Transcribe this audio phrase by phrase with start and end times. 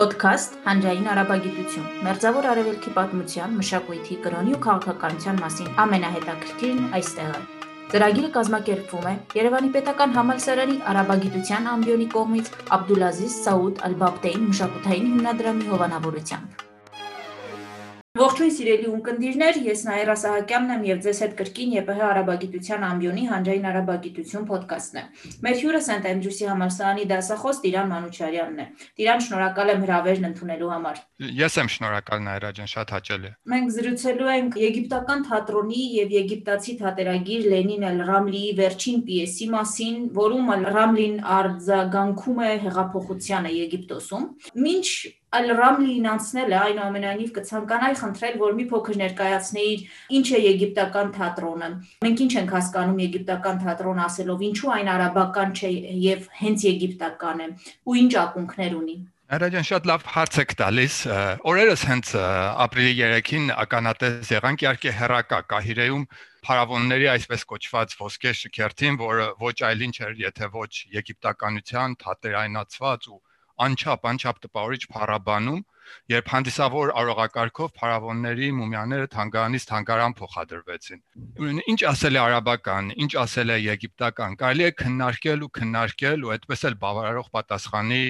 [0.00, 7.42] Պոդքասթ Հանրային արաբագիտություն։ Մերձավոր արևելքի պատմության, մշակույթի, կրոնի ու քաղաքականության մասին ամենահետաքրքիրն այստեղ է։
[7.92, 12.50] Ծրագիրը կազմակերպվում է Երևանի Պետական Համալսարանի արաբագիտության ամբիոնի կողմից
[12.80, 16.69] Աբդուլազիզ Սաուդ Ալ-Բաբտեին մշակութային հիմնադրամի հովանավորությամբ։
[18.18, 23.68] Ողջույն սիրելի ունկնդիրներ, ես Նաիրա Սահակյանն եմ եւ ձեզ հետ կրկին ԵՊՀ արաբագիտության ամբիոնի հանրային
[23.70, 25.04] արաբագիտություն ոդկասթն է։
[25.46, 28.66] Մեր հյուրը Սենտ Էնդրյուսի համալսարանի դասախոս Տիրան Մանուչարյանն է։
[28.98, 31.00] Տիրան, շնորհակալ եմ հրավերն ընդունելու համար։
[31.38, 37.48] Ես եմ շնորհակալ Նաիրա ջան, շատ հաճելի։ Մենք զրուցելու ենք եգիպտական թատրոնի եւ եգիպտացի թատերագիր
[37.54, 44.28] Լենին Էլ-Ռամլիի վերջին պիեսի մասին, որում Ռամլին արձագանքում է հեղափոխությանը Եգիպտոսում։
[44.66, 44.86] Մինչ
[45.30, 49.84] Ալ-Ռամլին անցնել է, այնուամենայնիվ կցանկանայի խնդրել, որ մի փոքր ներկայացնեիր
[50.18, 51.68] ինչ է եգիպտական թատրոնը։
[52.06, 55.70] Մենք ինչ ենք հասկանում եգիպտական թատրոն ասելով, ինչու այն արաբական չէ
[56.08, 57.48] եւ հենց եգիպտական է
[57.86, 58.96] ու ինչ ակունքներ ունի։
[59.30, 60.94] Արաջան շատ լավ հարց եք տալիս։
[61.46, 62.08] Օրերս հենց
[62.66, 66.04] ապրիլի 3-ին ականատես եղանք իհարկե հերակա Կահիրեում
[66.50, 73.20] փարավոնների այսպես կոչված ոսկե շքերթին, որը ոչ այլ ինչ էր, եթե ոչ եգիպտականության թատերայնացված ու
[73.66, 75.60] անչափ անչափ տպավորիչ փառաբանում,
[76.10, 81.00] երբ հանդիսավոր արողակարգով փարավոնների մումիաները թանգարանից թանգարան փոխադրվեցին։
[81.72, 86.66] Ինչ ասել է արաբական, ինչ ասել է եգիպտական, կարելի է քննարկել ու քննարկել ու այդպես
[86.70, 88.04] էլ բավարարող պատասխանի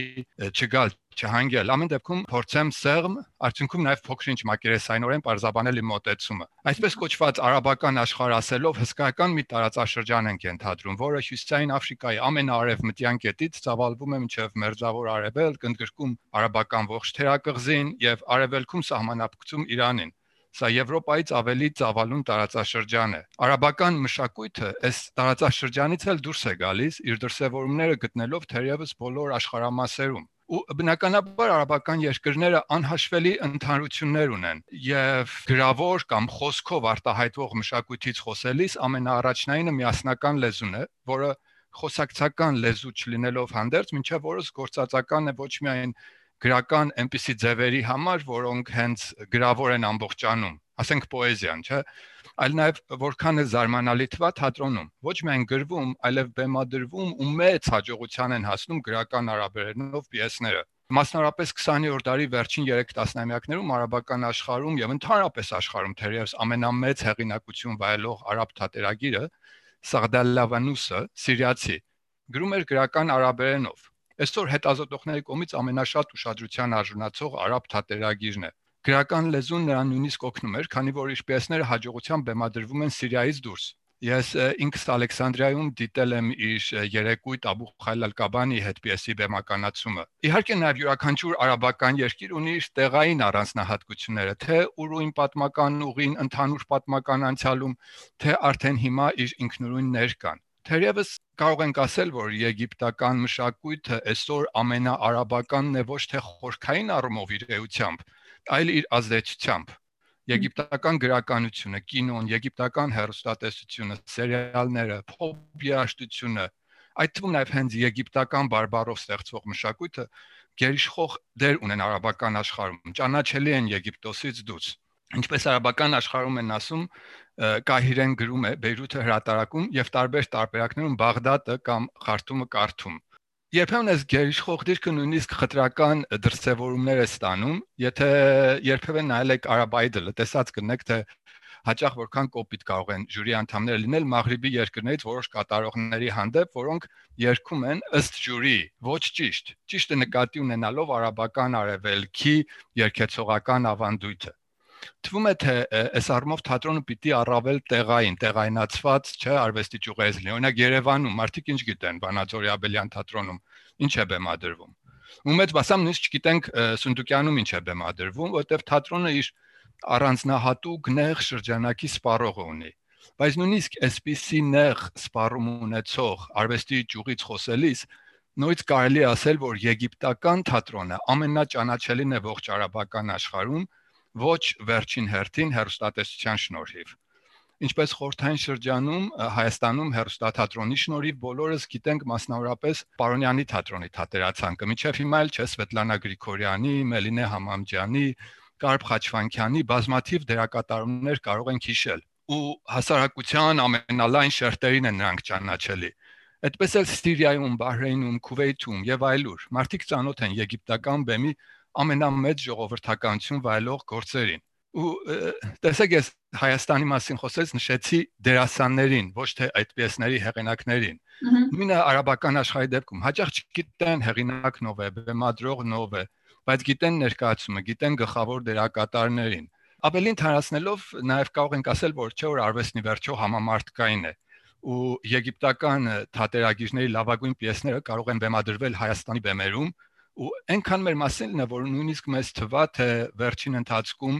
[0.50, 3.14] չգալ չհանգել։ Ամեն դեպքում փորձեմ սեղմ,
[3.46, 10.30] արդյունքում նաև փոքրինչ մակերեսայինորեն parzabanել իմ մոտեցումը։ Այսպես կոչված արաբական աշխարհ ասելով հսկայական մի տարածաշրջան
[10.30, 17.12] ենք ենթադրում, որը Հյուսիսային Աֆրիկայի ամենաարևմտյան կետից ծավալվում է մինչև Մերձավոր Արևելք, ընդգրկում արաբական ողջ
[17.20, 20.16] թերակղզին եւ արևելքում սահմանափակում Իրանին
[20.50, 27.22] սա Եվրոպայից ավելի ծավալուն տարածաշրջան է։ Արաբական մշակույթը այս տարածաշրջանից էլ դուրս է գալիս իր
[27.24, 36.26] դրսևորումները գտնելով թերևս բոլոր աշխարհամասերում ու բնականաբար արաբական երկրները անհաշվելի ընդհանրություններ ունեն եւ գրավոր կամ
[36.36, 41.30] խոսքով արտահայտվող մշակույթից խոսելիս ամենաառաջնայինը միասնական լեզուն է, որը
[41.80, 45.94] խոսակցական լեզու չլինելով հանդերձ, ինչեւ որս գործածական է ոչ միայն
[46.40, 51.80] գրական այնպիսի ձևերի համար, որոնք հենց գրավոր են ամբողջանում, ասենք պոեզիան, չէ՞
[52.44, 58.36] այլ նաև որքան է զարմանալի թվա թատրոնում ոչ միայն գրվում, այլև բեմադրվում ու մեծ հաջողության
[58.36, 65.50] են հասնում գրական արաբերենով պիեսները մասնավորապես 20-րդ դարի վերջին 3 տասնամյակներում արաբական աշխարհում եւ ընդհանրապես
[65.60, 69.22] աշխարհում թերևս ամենամեծ հեղինակություն վայելող արաբ թատերագիրը
[69.90, 71.76] Սաղդալլավանուսը սիրիացի
[72.34, 73.86] գրում էր գրական արաբերենով
[74.26, 78.52] այսօր հետազոտողների կողմից ամենաշատ ուշադրության արժանացող արաբ թատերագիրն է
[78.88, 83.64] Գրական լեզուն նրան նույնիսկ օգնում էր, քանի որ իր պիեսները հաջողությամբ բեմադրվում են Սիրիայից դուրս։
[84.08, 84.28] Ես
[84.64, 91.36] ինքս Ալեքսանդրիայում դիտել եմ իր երեկույթ Աբու Խայլ Ալ-Կաբանի հետ պիեսի բեմականացումը։ Իհարկե նաև յուրաքանչյուր
[91.44, 97.74] արաբական երկիր ունի իր տեղային առանձնահատկությունները, թե ուրույն պատմական ուղին, ընդհանուր պատմական անցյալում,
[98.24, 100.40] թե արդեն հիմա իր ինքնուրույն ներկան։
[100.70, 107.46] Թերևս կարող ենք ասել, որ եգիպտական մշակույթը այսօր ամենաարաբականն է ոչ թե խորքային առումով իր
[107.60, 108.02] էությամբ,
[108.56, 109.76] այլ իր ազդեցությամբ
[110.30, 116.44] եգիպտական գրականությունը, կինոն, եգիպտական հերոստատեսությունը, սերիալները, փոփ երաժշտությունը,
[117.00, 120.04] այդ թվում նաև հենց եգիպտական բարբարով ստեղծվող մշակույթը
[120.60, 124.70] գերիշխող դեր ունեն արաբական աշխարհում։ Ճանաչելի են Եգիպտոսից դուրս։
[125.20, 126.82] Ինչպես արաբական աշխարհում են ասում,
[127.70, 132.98] Կահիրեն գրում է, Բեյրութը հրատարակում եւ տարբեր տարբերակներում Բաղդադը կամ Խարթումը կարդում
[133.50, 138.10] երբեմն այս գերիշխող դիրքը նույնիսկ խտրական դրսևորումներ է ստանում, եթե
[138.62, 140.98] երբևէ նայել եք Արաբայդը, տեսած կնեք թե
[141.70, 146.86] հաճախ որքան կոպիտ կարող են ժյուրի անդամները լինել մաղրիբի երկրներից որոշ կատարողների հանդեպ, որոնք
[147.26, 148.58] երգում են ըստ ժյուրի,
[148.94, 152.36] ոչ ճիշտ։ Ճիշտը նկատի ունենալով արաբական արևելքի
[152.86, 154.39] երկեցողական ավանդույթը
[155.06, 155.54] թվում է թե
[156.00, 161.60] այս առումով թատրոնը պիտի առավել տեղային, տեղայնացված, չէ, արվեստի ճյուղերից լինի։ Օրինակ Երևանում մարդիկ ինչ
[161.70, 163.40] գիտեն Վանաձորի Աբելյան թատրոնում,
[163.86, 164.74] ինչ է բեմադրվում։
[165.20, 169.30] Ու մեծ մասամբ նույնիսկ չգիտենք Սունդուկյանում ինչ է բեմադրվում, որտեղ թատրոնը իր
[169.96, 172.70] առանձնահատուկ նեղ շրջանակի սպառողը ունի
[173.20, 177.82] բայց նույնիսկ այսպիսի նեղ սպառում ունեցող արվեստի ճյուղից խոսելիս
[178.40, 183.64] նույնիսկ կարելի ասել, որ եգիպտական թատրոնը ամենաճանաչելին է ողջ արաբական աշխարհում
[184.18, 186.94] ոչ վերջին հերթին հերոստատեսության շնորհիվ։
[187.60, 195.32] Ինչպես խորթային շրջանում Հայաստանում հերոստաթատրոնի շնորհիվ բոլորս գիտենք մասնավորապես Պարոնյանի թատրոնի թատերացանկը։ Միջև հիմա էլ
[195.34, 198.06] չէ Սվետլանա Գրիգորյանի, Մելինե Համամջյանի,
[198.64, 205.90] Կարբ Խաչվանքյանի բազմաթիվ դերակատարումներ կարող ենք հիշել ու հասարակության ամենալայն շերտերին են նրանք ճանաչելի։
[206.48, 211.32] Այդպես էլ Սիրիայում, Բահրեյնում, Քուվեյթում եւ այլուր մարդիկ ծանոթ են եգիպտական բեմի
[211.84, 214.90] ամենամեծ ժողովրդականություն վայելող գործերին ու
[215.64, 216.08] տեսեք ես
[216.40, 221.00] Հայաստանի մասին խոսեց նշեցի դերասաններին, ոչ թե այդ պիեսների հեղինակներին։
[221.50, 226.04] Նույնը արաբական աշխարհի դեպքում հաճախ չգիտեն հեղինակն ով է, բեմադրողն ով է,
[226.46, 229.50] բայց գիտեն ներկայացումը, գիտեն գլխավոր դերակատարներին։
[229.90, 234.14] Ավելի ընդհանրացնելով նաև կարող ենք ասել, որ չէ որ արվեստի վերջո համամարտկային է
[234.60, 239.70] ու եգիպտական թատերագիրների լավագույն պիեսները կարող են բեմադրվել Հայաստանի բեմերում
[240.20, 242.88] ու այնքան մեր մասինն է որ նույնիսկ մեզ թվա թե
[243.20, 244.18] վերջին ընթացքում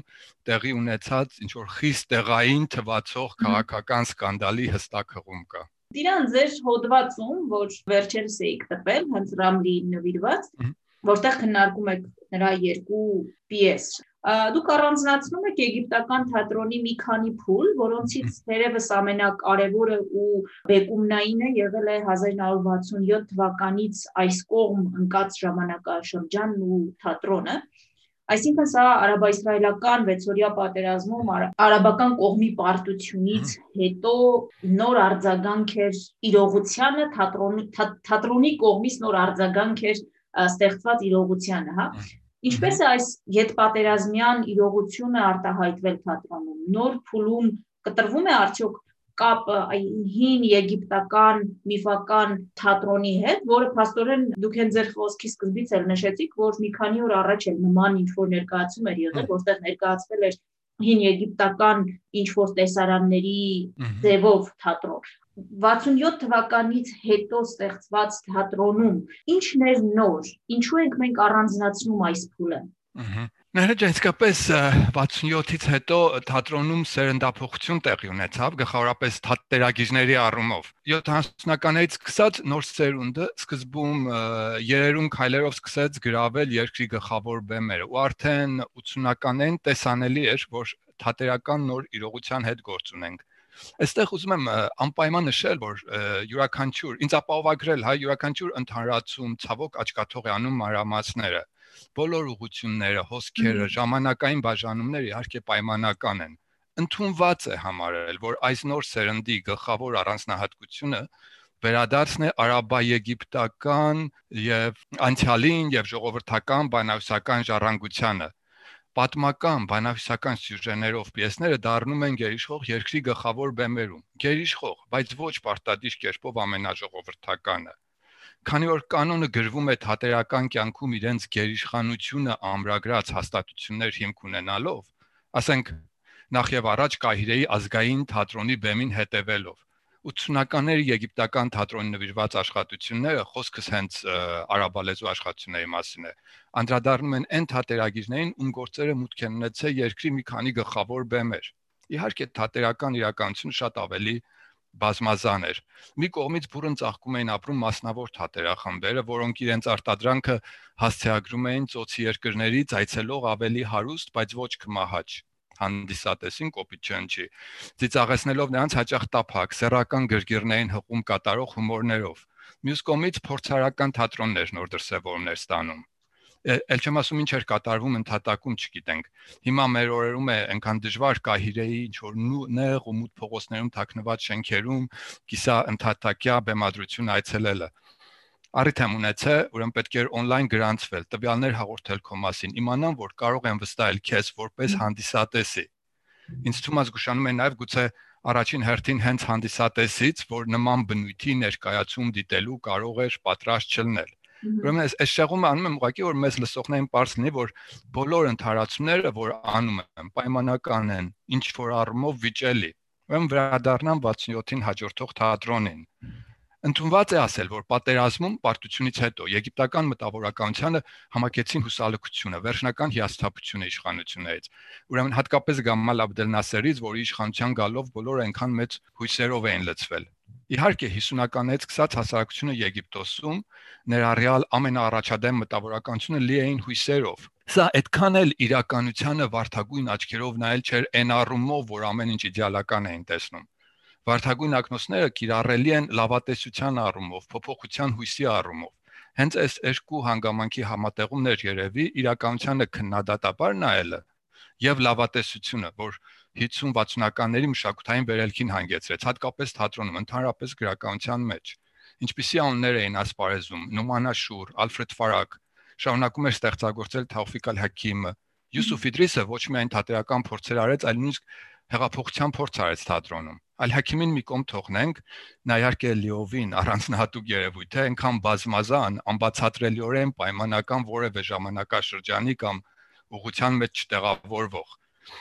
[0.48, 5.62] տեղի ունեցած ինչ որ խիստ տեղային թվացող քաղաքական սկանդալի հստակ հղում կա
[5.96, 10.48] Տիրան ձեր հոդվածում որ վերջերս էիք տպել հենց Ռամլիին նվիրված
[11.10, 13.06] որտեղ քննարկում եք նրա երկու
[13.52, 20.40] պիես Դուք առանձնացնում եք եգիպտական թատրոնի մի քանի փուլ, որոնցից թերևս ամենակարևորը ու
[20.70, 27.56] բեկումնայինը եղել է 1967 թվականից այս կողմ ընկած ժամանակաշրջանն ու թատրոնը։
[28.30, 34.14] Այսինքն սա արաբա-իսրայելական 6-օրյա պատերազմում արաբական կողմի պարտությունից հետո
[34.76, 36.00] նոր արձագանք էր
[36.30, 40.08] իրողությանը, թատրոնի թատրոնի կողմից նոր արձագանք էր
[40.44, 41.88] ստեղծված իրողությանը, հա։
[42.48, 43.06] Ինչպես է այս
[43.36, 47.50] յետպատերազմյան իրողությունը արտահայտվել թատրոնում։ Նոր փուլում
[47.88, 48.78] կտրվում է արդյոք
[49.20, 49.56] կապը
[50.14, 51.42] հին եգիպտական
[51.72, 57.04] միֆական թատրոնի հետ, որը փաստորեն դուք են ձեր խոսքի սկզբից էլ նշեցիք, որ մի քանի
[57.08, 60.38] օր առաջ էլ նման ինչ որ ներկայացում էր եղել, որտեղ ներկայացվել էր
[60.86, 61.82] հին եգիպտական
[62.20, 63.40] ինչ որ տեսարանների
[64.06, 65.12] ձևով թատրոն։
[65.64, 69.00] 67 թվականից հետո ստեղծված թատրոնում
[69.36, 72.60] ինչն էր նոր, ինչու ենք մենք առանձնացնում այս փուլը։
[73.58, 74.40] Ներեջ իսկապես
[74.94, 84.04] 67-ից հետո թատրոնում սերնդափոխություն տեղի ունեցավ, գլխավորապես թատերագիրների առումով։ 70-ականներից սկսած նոր սերունդը սկզբում
[84.70, 91.90] երերուն քայլերով սկսեց գravel երկրի գլխավոր բեմերը, ու արդեն 80-ականեն տեսանելի էր, որ թատերական նոր
[91.98, 93.26] իրողության հետ գործ ունենք
[93.84, 94.44] Այստեղ ուզում եմ
[94.84, 95.82] անպայման նշել, որ
[96.32, 101.42] յուրաքանչյուր ինձ ապահովագրել հայ յուրաքանչյուր ընդհանրացում ցավոք աչքաթող է անում մարամասները։
[102.00, 106.34] Բոլոր ուղությունները, հոսքերը, ժամանակային բաժանումները իհարկե պայմանական են։
[106.80, 111.00] Ընթունված է համարել, որ այս նոր սերնդի գլխավոր առանձնահատկությունը
[111.64, 114.04] վերադարձն է արաբա-եգիպտական
[114.48, 118.28] եւ անցյալին եւ ժողովրդական բանավսական ժառանգությանը
[118.98, 126.40] պատմական բանավիսական սյուժեներով պիեսները դառնում են գերիշխող երկրի գլխավոր բեմերում։ Գերիշխող, բայց ոչ պարտադիր կերպով
[126.44, 127.74] ամենաժողովրդականը։
[128.50, 134.84] Քանի որ կանոնը գրվում է թատերական կյանքում իրենց գերիշխանությունը ամրագրած հաստատություններ հիմք ունենալով,
[135.40, 135.74] ասենք
[136.40, 139.58] նախ եւ առաջ Կահիրեի ազգային թատրոնի բեմին հետևելով
[140.08, 143.98] 80-ականների եգիպտական թատրոնի նվիրված աշխատությունները խոսքս հենց
[144.56, 146.12] արաբալեզու աշխատությունների մասին է
[146.60, 151.50] անդրադառնում են այն թատերագիրներին, ում գործերը մուտք են ունեցել երկրի մի քանի գլխավոր բեմեր։
[151.94, 154.16] Իհարկե թատերական իրականությունը շատ ավելի
[154.80, 155.62] բազմազան էր։
[156.00, 160.36] Մի կողմից բուրըն ծաղկում էին ապրում մասնավոր թատերախմբերը, որոնք իրենց արտադրանքը
[160.84, 165.18] հասցեագրում էին ծոցի երկրներից այցելող ավելի հարուստ, բայց ոչ կմահաճ
[165.60, 167.26] հանդիսատեսին կոպիտ չընչի
[167.82, 172.26] ծիծաղեցնելով նրանց հաճախ տափակ սեռական գրգիրներին հղում կատարող հումորներով
[172.66, 175.86] մյուս կողմից փորձարական թատրոններ նոր դրսևորումներ ստանում
[176.40, 179.08] ել չեմ ասում ինչ էր կատարվում ընդհատակում չգիտենք
[179.48, 182.14] հիմա մեր օրերում է այնքան դժվար կահիրեի ինչ որ
[182.58, 184.86] նեղ ու մութ փողոցներում թաքնված շենքերում
[185.32, 187.68] կիսա ընդհատակյա բեմադրություն այցելելը
[188.50, 193.44] Առիթ եմ ունեցել, ուրեմն պետք էր on-line գրանցվել, տվյալներ հաղորդել քո մասին, իմանամ, որ կարող
[193.46, 195.62] եմ վստահել քեզ որպես հանդիսատեսի։
[196.50, 197.84] Ինձ թվում է զգուշանում է նաև գուցե
[198.32, 204.10] առաջին հերթին հենց հանդիսատեսից, որ նման բնույթի ներկայացում դիտելու կարող էր պատրաստ չլնել։
[204.50, 207.54] Ուրեմն այս այս շեղումը անում եմ ուղղակի որ մեզ լսողներին པարզ լինի, որ
[207.94, 212.72] բոլոր ընթարացումները, որ անում եմ, պայմանական են, ինչ որ առումով վիճելի։
[213.10, 215.82] Ուրեմն վերադառնամ 67-ին հաջորդող թատրոնին
[216.60, 220.80] Ընթունված է ասել, որ պատերազմում պարտությունից հետո եգիպտական մտավորականությանը
[221.16, 224.48] համակեցին հուսալքությունը, վերջնական հիասթափությունը իշխանություններից։
[224.92, 230.04] Ուրեմն հատկապես Գամալ Աբդել Նասերից, որի իշխանության գալով բոլորը այնքան մեծ հույսերով էին լցվել։
[230.50, 233.38] Իհարկե 50-ականից սկսած հասարակությունը Եգիպտոսում
[233.94, 237.24] ներառյալ ամենաառաջադեմ մտավորականությունը լի էին հույսերով։
[237.56, 243.06] Սա այդքան էլ իրականությանը վարթագույն աչքերով նայել չէր այն առումով, որ ամեն ինչ իդեալական էին
[243.10, 243.48] տեսնում
[244.10, 248.72] Վարդագույն ակնոցները կիրառելի են լավատեսության առումով, փոփոխության հույսի առումով։
[249.20, 254.00] Հենց այս երկու հանգամանքի համատեղումներ երևի իրականությանը քննադատաբար նայելը
[254.66, 255.98] եւ լավատեսությունը, որ
[256.40, 261.54] 50-60-ականների մշակութային վերելքին հանգեցրեց, հատկապես թատրոնում, ընդհանրապես գրականության մեջ։
[262.06, 265.38] Ինչպիսի անուններ էին ասպարեզում՝ Նումանա Շուր, Ալֆրեդ Ֆարակ,
[265.84, 268.12] շարունակում էր ստեղծագործել Թավֆիկ Ալ-Հաքիմը։
[268.50, 271.34] Յուսուֆ Իդրիսը ոչ միայն թատերական փորձեր արեց, այլ նույնիսկ
[271.74, 275.00] հեղափոխության փորձ արեց թատրոնում։ Ալ-Հաքիմին մի կողմ թողնենք,
[275.50, 282.62] նա իհարկե լիովին առանձնահատուկ երևույթ է, այնքան բազմազան, անբացատրելիորեն պայմանական որևէ ժամանակաշրջանի կամ
[283.20, 284.78] ուղղության մեջ չտեղավորվող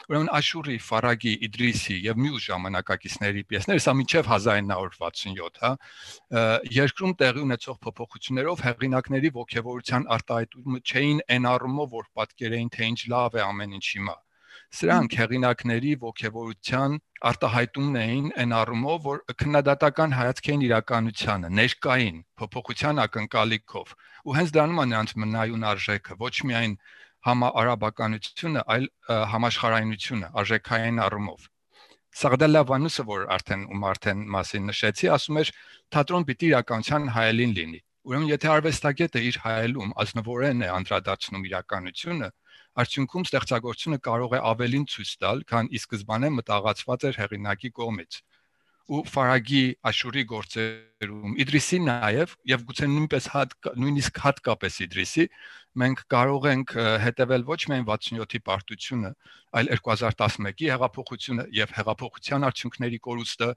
[0.10, 5.72] Ուրեմն Աշուրի, Ֆարագի, Իդրիսի եւ մյուս ժամանակակիցների պիեսները, սա մինչեւ 1967, հա,
[6.78, 13.40] երկրում տեղի ունեցող փոփոխություններով հեղինակների ողջավորության արտահայտումը չէին այն առումով, որ պատկերային թե ինչ լավ
[13.40, 14.18] է ամեն ինչ հիմա։
[14.70, 16.98] Սրանք հեղինակների ողջավորության
[17.30, 23.96] արտահայտումն էին այն առումով, որ քննադատական հայացք էին իրականությանը, ներկային փոփոխության ակնկալիքով։
[24.30, 26.76] Ու հենց դրանում է նրանց մնայուն արժեքը, ոչ միայն
[27.30, 28.86] համաարաբականությունը, այլ
[29.34, 31.50] համաշխարհայնությունը արժեքային առումով։
[32.20, 35.52] Սաղդալավանուսը, որ արդեն ում արդեն մասին նշեցի, ասում էր
[35.98, 42.30] թատրոն պիտի իրականության հայելին լինի։ Ուրեմն եթե արվեստագետը իր հայելում ազնվորեն է անդրադարձնում իրականությունը,
[42.84, 48.22] արդյունքում ստեղծագործությունը կարող է ավելին ցույց տալ, քան ի սկզբանե մտաղացված էր հեղինակի կողմից
[48.90, 53.52] ու Ֆարագի Աշուրի գործերում Իդրիսի նաև եւ գուցե նույնպես հատ
[53.84, 55.26] նույնիսկ հատկապես Իդրիսի
[55.82, 56.74] մենք կարող ենք
[57.06, 59.12] հետևել ոչ միայն 67-ի պարտությունը,
[59.60, 63.50] այլ 2011-ի հեղափոխությունը եւ հեղափոխության արդյունքների կորուստը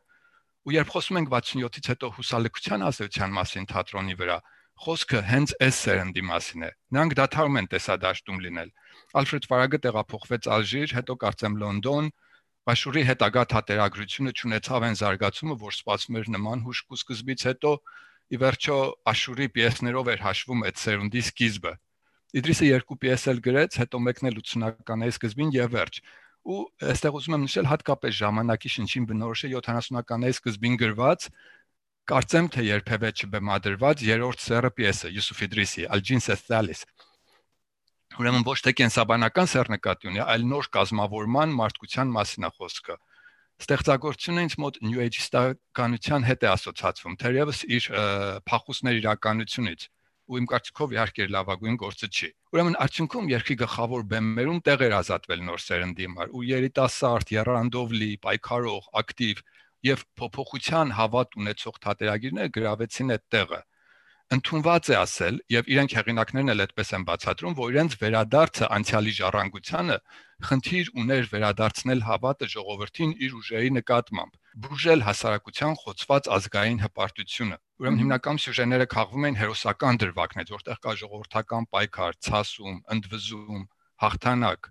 [0.68, 4.36] ու երբ խոսում ենք 67-ից հետո հուսալքության ազդեցության մասին թատրոնի վրա,
[4.82, 8.70] խոսքը հենց այս սերնդի մասին է։ Նրանք դադարում են տեսադաշտում լինել։
[9.20, 12.08] Ալֆրեդ Ֆարագը տեղափոխվեց Ալժիր, հետո կարծեմ Լոնդոն,
[12.62, 17.72] Աշուրի հետագա թատերագրությունը ճանաչավ այն զարգացումը, որ սպասում էր նման հուշկու սկզբից հետո
[18.32, 18.76] ի վերջո
[19.12, 21.72] Աշուրի պիեսներով էր հաշվում այդ սերունդի սկիզբը։
[22.38, 25.98] Իդրիսը երկու պիես էլ գրեց, հետո մեկն էլ 80-ականների սկզբին եւ վերջ։
[26.42, 26.60] Ու
[26.92, 31.26] այստեղ ուզում եմ նշել հատկապես ժամանակի շնչին բնորոշ է 70-ականների սկզբին գրված
[32.12, 36.85] կարծեմ թե երբևէ չբեմադրված երրորդ սերը պիեսը Յուսուֆ Իդրիսի Al-Jins Thalis
[38.21, 42.97] Ուրեմն ոչ թե կենսաբանական սեռնկատի ունի, այլ նոր կազմավորման մարդկության մասին է խոսքը։
[43.62, 47.88] Ստեղծագործությունը ինձ մոտ New Age-ստականության հետ է ասոցացվում, թերևս իր
[48.52, 49.88] փախուստներ իրականությունից
[50.33, 55.40] ու իմ կարծիքով իհարկե լավագույն գործը չի։ Ուրեմն արդյունքում երկրի գլխավոր բեմերում տեղ էր ազատվել
[55.49, 59.42] նոր սերնդի համար ու երիտասարդ, երանդով լի, պայքարող, ակտիվ
[59.90, 63.60] եւ փոփոխության հավատ ունեցող թատերագիրները գրավեցին այդ տեղը
[64.32, 69.96] ընդունված է ասել եւ իրենք հեղինակներն էլ այդպես են բացատրում, որ իրենց վերադարձը անցյալի ժառանգությանը
[70.48, 78.40] խնդիր ուներ վերադարձնել հավատը ժողովրդին իր ուժերի նկատմամբ, բուժել հասարակության խոցված ազգային հպարտությունը։ Ուրեմն հիմնական
[78.42, 83.62] սյուժեները քաղվում են հերոսական դրվագներից, որտեղ կա ժողովրդական պայքար, ցասում, ընդվզում,
[84.02, 84.70] հաղթանակ։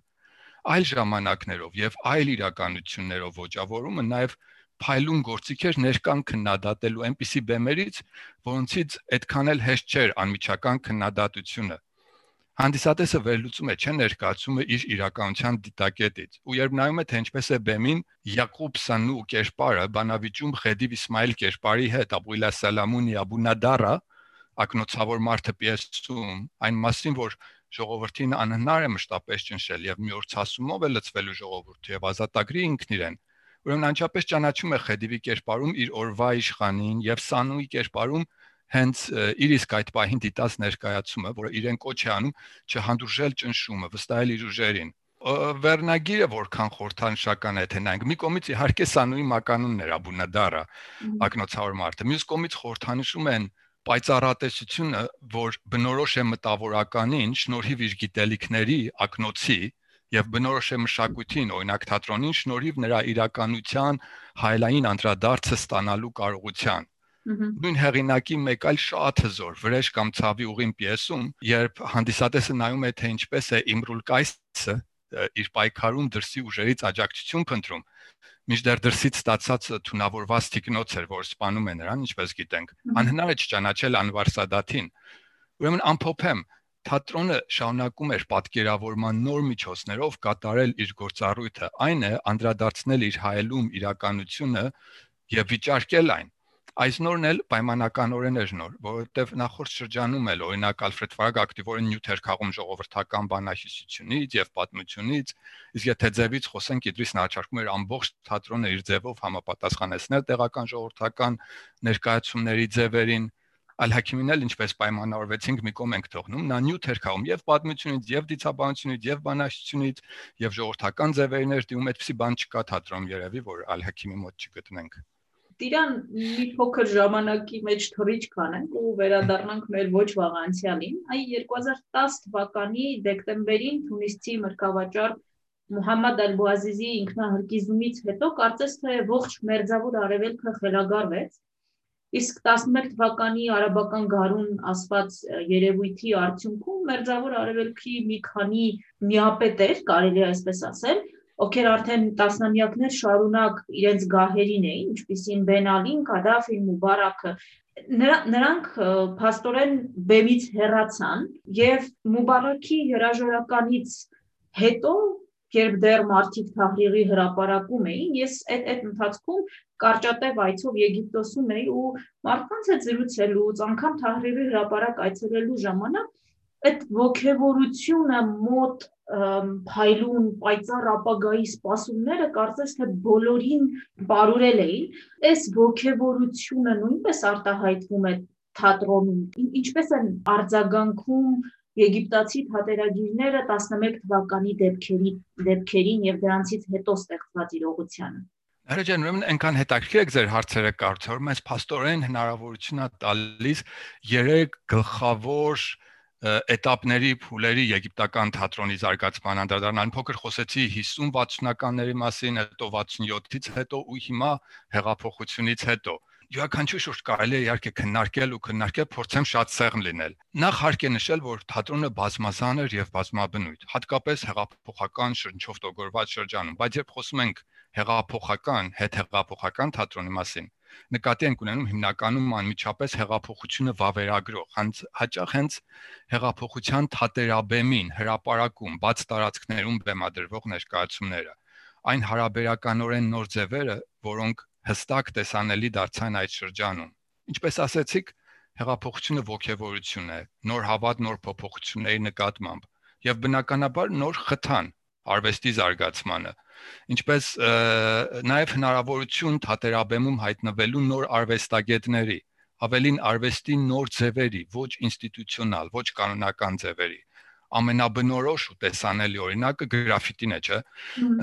[0.71, 4.35] Այլ ժամանակներով եւ այլ իրականություններով ոճավորումը նաեւ
[4.81, 8.01] փայլուն գործիքեր ներկան քննադատելու այնպիսի բեմերից,
[8.49, 11.77] որոնցից այդքան էլ հեշտ չէր անմիջական քննադատությունը։
[12.61, 17.59] Հանդիսատեսը վերլուծում է չէ ներկայացումը իր իրականության դիտակետից։ Ու երբ նայում է թե ինչպես է
[17.69, 23.93] բեմին Յակուբ Սանու կերպարը բանավիճում Խեդիվ Իսմայել կերպարի հետ Աբուլա Սալամունի Աբունադարա
[24.61, 27.39] ակնոցավոր մարդը պիեսում այն մասին, որ
[27.71, 32.95] ժողովրդին անհնար է մշտապես ճնշել եւ մի օր ցասումով է լծվելու ժողովուրդը եւ ազատագրի ինքն
[32.97, 33.15] իրեն
[33.67, 38.25] ուրեմն անչափես ճանաչում է Խեդիվի կերպարում իր օրվա իշխանին եւ Սանուի կերպարում
[38.71, 39.03] հենց
[39.45, 42.35] իր իսկ այդ պահին դիտած ներկայացումը, որը իրեն կոչ է անում
[42.71, 44.91] չհանդուրժել ճնշումը, վստահել իր ուժերին
[45.21, 50.61] վերնագիրը որքան խորթանշական է թե նայենք մի կողմից իհարկե Սանուի մականուններ Աբունադարա
[51.27, 53.45] ակնոցավոր մարդը մյուս կողմից խորթանշում են
[53.91, 55.03] պայծառատեսությունը
[55.35, 59.59] որ բնորոշ է մտավորականին շնորհիվ իր գիտելիքների ակնոցի
[60.11, 63.99] եւ բնորոշ է մշակույթին, օրինակ թատրոնին շնորհիվ նրա իրականության
[64.41, 66.87] հայլային անդրադարձը ստանալու կարողության։
[67.31, 72.91] Նույն հեղինակի մեկ այլ շատ հզոր վրեժ կամ ցավի ուղին պիեսում, երբ հանդիսատեսը նայում է
[72.97, 74.75] թե ինչպես է Իմրուլ Կայսը
[75.11, 77.83] իր պայքարում դրսի ուժերից աջակցություն փնտրում,
[78.51, 83.99] միջդեռ դրսից ստացած թունավորված տիկնոց էր, որ սپانում է նրան, ինչպես գիտենք։ Անհնար է չճանաչել
[84.01, 84.87] Անվար Սադաթին։
[85.61, 86.41] Ուրեմն ամփոփեմ,
[86.89, 94.63] թատրոնը շարունակում էր պատկերավորման նոր միջոցներով կատարել իր գործառույթը, այն է անդրադարձնել իր հայելում իրականությունը
[95.37, 96.31] եւ վիճարկել այն։
[96.81, 102.09] Այս նորն էլ պայմանականորեն էր նոր, որովհետև նախորդ շրջանում էլ օրինակ Ալֆրեդ Ֆարագ ակտիվորեն նյութ
[102.15, 105.33] էր քաղում ժողովրդական բանահյուսությունից եւ պատմությունից,
[105.77, 111.37] իսկ եթե ձևից խոսենք, Իդրիսն առաջարկում էր ամբողջ թատրոնը իր ձևով համապատասխանեցնել տեղական ժողովրդական
[111.91, 113.27] ներկայացումների ձևերին,
[113.81, 118.27] Ալ-Հաքիմին էլ ինչպես պայմանավորվեցինք մի կողմ ենք թողնում, նա նյութ էր քաղում եւ պատմությունից, եւ
[118.31, 120.01] դիցաբանությունից, եւ բանաշությունից,
[120.43, 124.99] եւ ժողովրդական ձևերներ դիմում այդպեսի բան չկա թատրոնում երևի, որ Ալ-Հաքիմի մոտ չգտնենք։
[125.61, 132.15] Տիրան մի փոքր ժամանակի մեջ թռիչք անենք ու վերադառնանք մեր ոչ վաղ անցյալին։ Այ 2010
[132.25, 135.13] թվականի դեկտեմբերին Թունիսցի մրկավաճառ
[135.71, 141.37] Մուհամմադ Ալ-Բուազիզի ինքնահրկիզումից հետո կարծես թե ողջ մերձավոր արևելքը խելագարվեց
[142.19, 145.17] Իսկ 11 թվականի արաբական գարուն ասված
[145.51, 148.65] երևույթի արդյունքում մերձավոր արևելքի մի քանի
[149.11, 150.99] միապետեր, կարելի է այսպես ասել,
[151.41, 157.31] ովքեր արդեն տասնամյակներ շարունակ իրենց գահերին էին, ինչպիսին Բեն Ալին, Կադաֆին, Մուբարակը,
[158.35, 158.67] նրանք
[159.21, 159.73] փաստորեն
[160.11, 161.25] բեմից հեռացան
[161.61, 163.95] եւ Մուբարակի հրաժարականից
[164.61, 164.93] հետո
[165.57, 169.43] երբ դեռ մարդիկ Թահրիրի հրաապարակում էին, ես այդ այդ ընթացքում
[169.85, 171.91] կարճատև այցով Եգիպտոսում էի ու
[172.29, 176.09] մարդկանց հետ զրուցելուց, անգամ Թահրիրի հրաապարակ այցելելու ժամանակ
[176.61, 183.65] այդ ողքեվորությունը մոտ փայլուն պայծառ ապագայի սպասումները կարծես թե բոլորին
[184.11, 184.99] բարուրել էին
[185.31, 188.13] այս ողքեվորությունը նույնպես արտահայտվում է
[188.61, 191.33] թատրոնում ինչպես են արձագանքում
[191.79, 195.11] Եգիպտացի թատերագիրները 11 թվականի դեպքերի
[195.47, 198.23] դեպքերին եւ դրանից հետո ստեղծված իրողությանը։
[198.71, 203.63] Հրեջան, ուրեմն այնքան հետաքրքիր է ձեր հարցերը կարծում, մեզ աստորեն հնարավորություն է տալիս
[204.11, 205.63] երեք գլխավոր
[206.21, 214.31] этаպների փուլերի եգիպտական թատրոնի զարգացման անդրադառնալ։ Փոքր խոսեցի 50-60-ականների մասին, հետո 67-ից հետո ու հիմա
[214.77, 215.95] հեղափոխությունից հետո
[216.31, 220.91] յուրաքանչյուր շուրջ կարելի է իհարկե քննարկել ու քննարկել փորձեմ շատ սեղմ լինել։ Նախ հարկ է
[220.95, 227.23] նշել, որ թատրոնը բազմազան էր եւ բազմաբնույթ, հատկապես հեղափոխական շրջով տոգորված շրջանում, բայց երբ խոսում
[227.25, 227.41] ենք
[227.81, 230.47] հեղափոխական, հետհեղափոխական թատրոնի մասին,
[230.95, 234.47] նկատի ենք ունենում հիմնականում անմիջապես հեղափոխությունը վավերագրող,
[235.01, 235.59] հաճախ հենց
[236.15, 241.35] հեղափոխության թատերաբեմին, հրաապարակում, բաց տարածքներում բեմադրվող ներկայացումները
[241.91, 246.91] այն հարաբերականորեն նոր ձևերը, որոնք հստակ տեսանելի դարձան այդ շրջանում։
[247.31, 248.13] Ինչպես ասացիք,
[248.61, 250.19] հեղափոխությունը ողջևորություն է,
[250.51, 252.67] նոր հավատ, նոր փոփոխությունների նկատմամբ
[253.07, 254.67] եւ բնականաբար նոր խթան
[255.15, 256.33] արվեստի զարգացմանը
[256.93, 257.27] ինչպես
[258.31, 262.17] նաև հնարավորություն թատերաբեմում հայտնվելու նոր արվեստագետների
[262.67, 266.99] ավելին արվեստի նոր ձևերի ոչ ինստիտուցիոնալ ոչ կանոնական ձևերի
[267.59, 270.59] ամենաբնորոշ ու տեսանելի օրինակը գրաֆիտին է, չէ։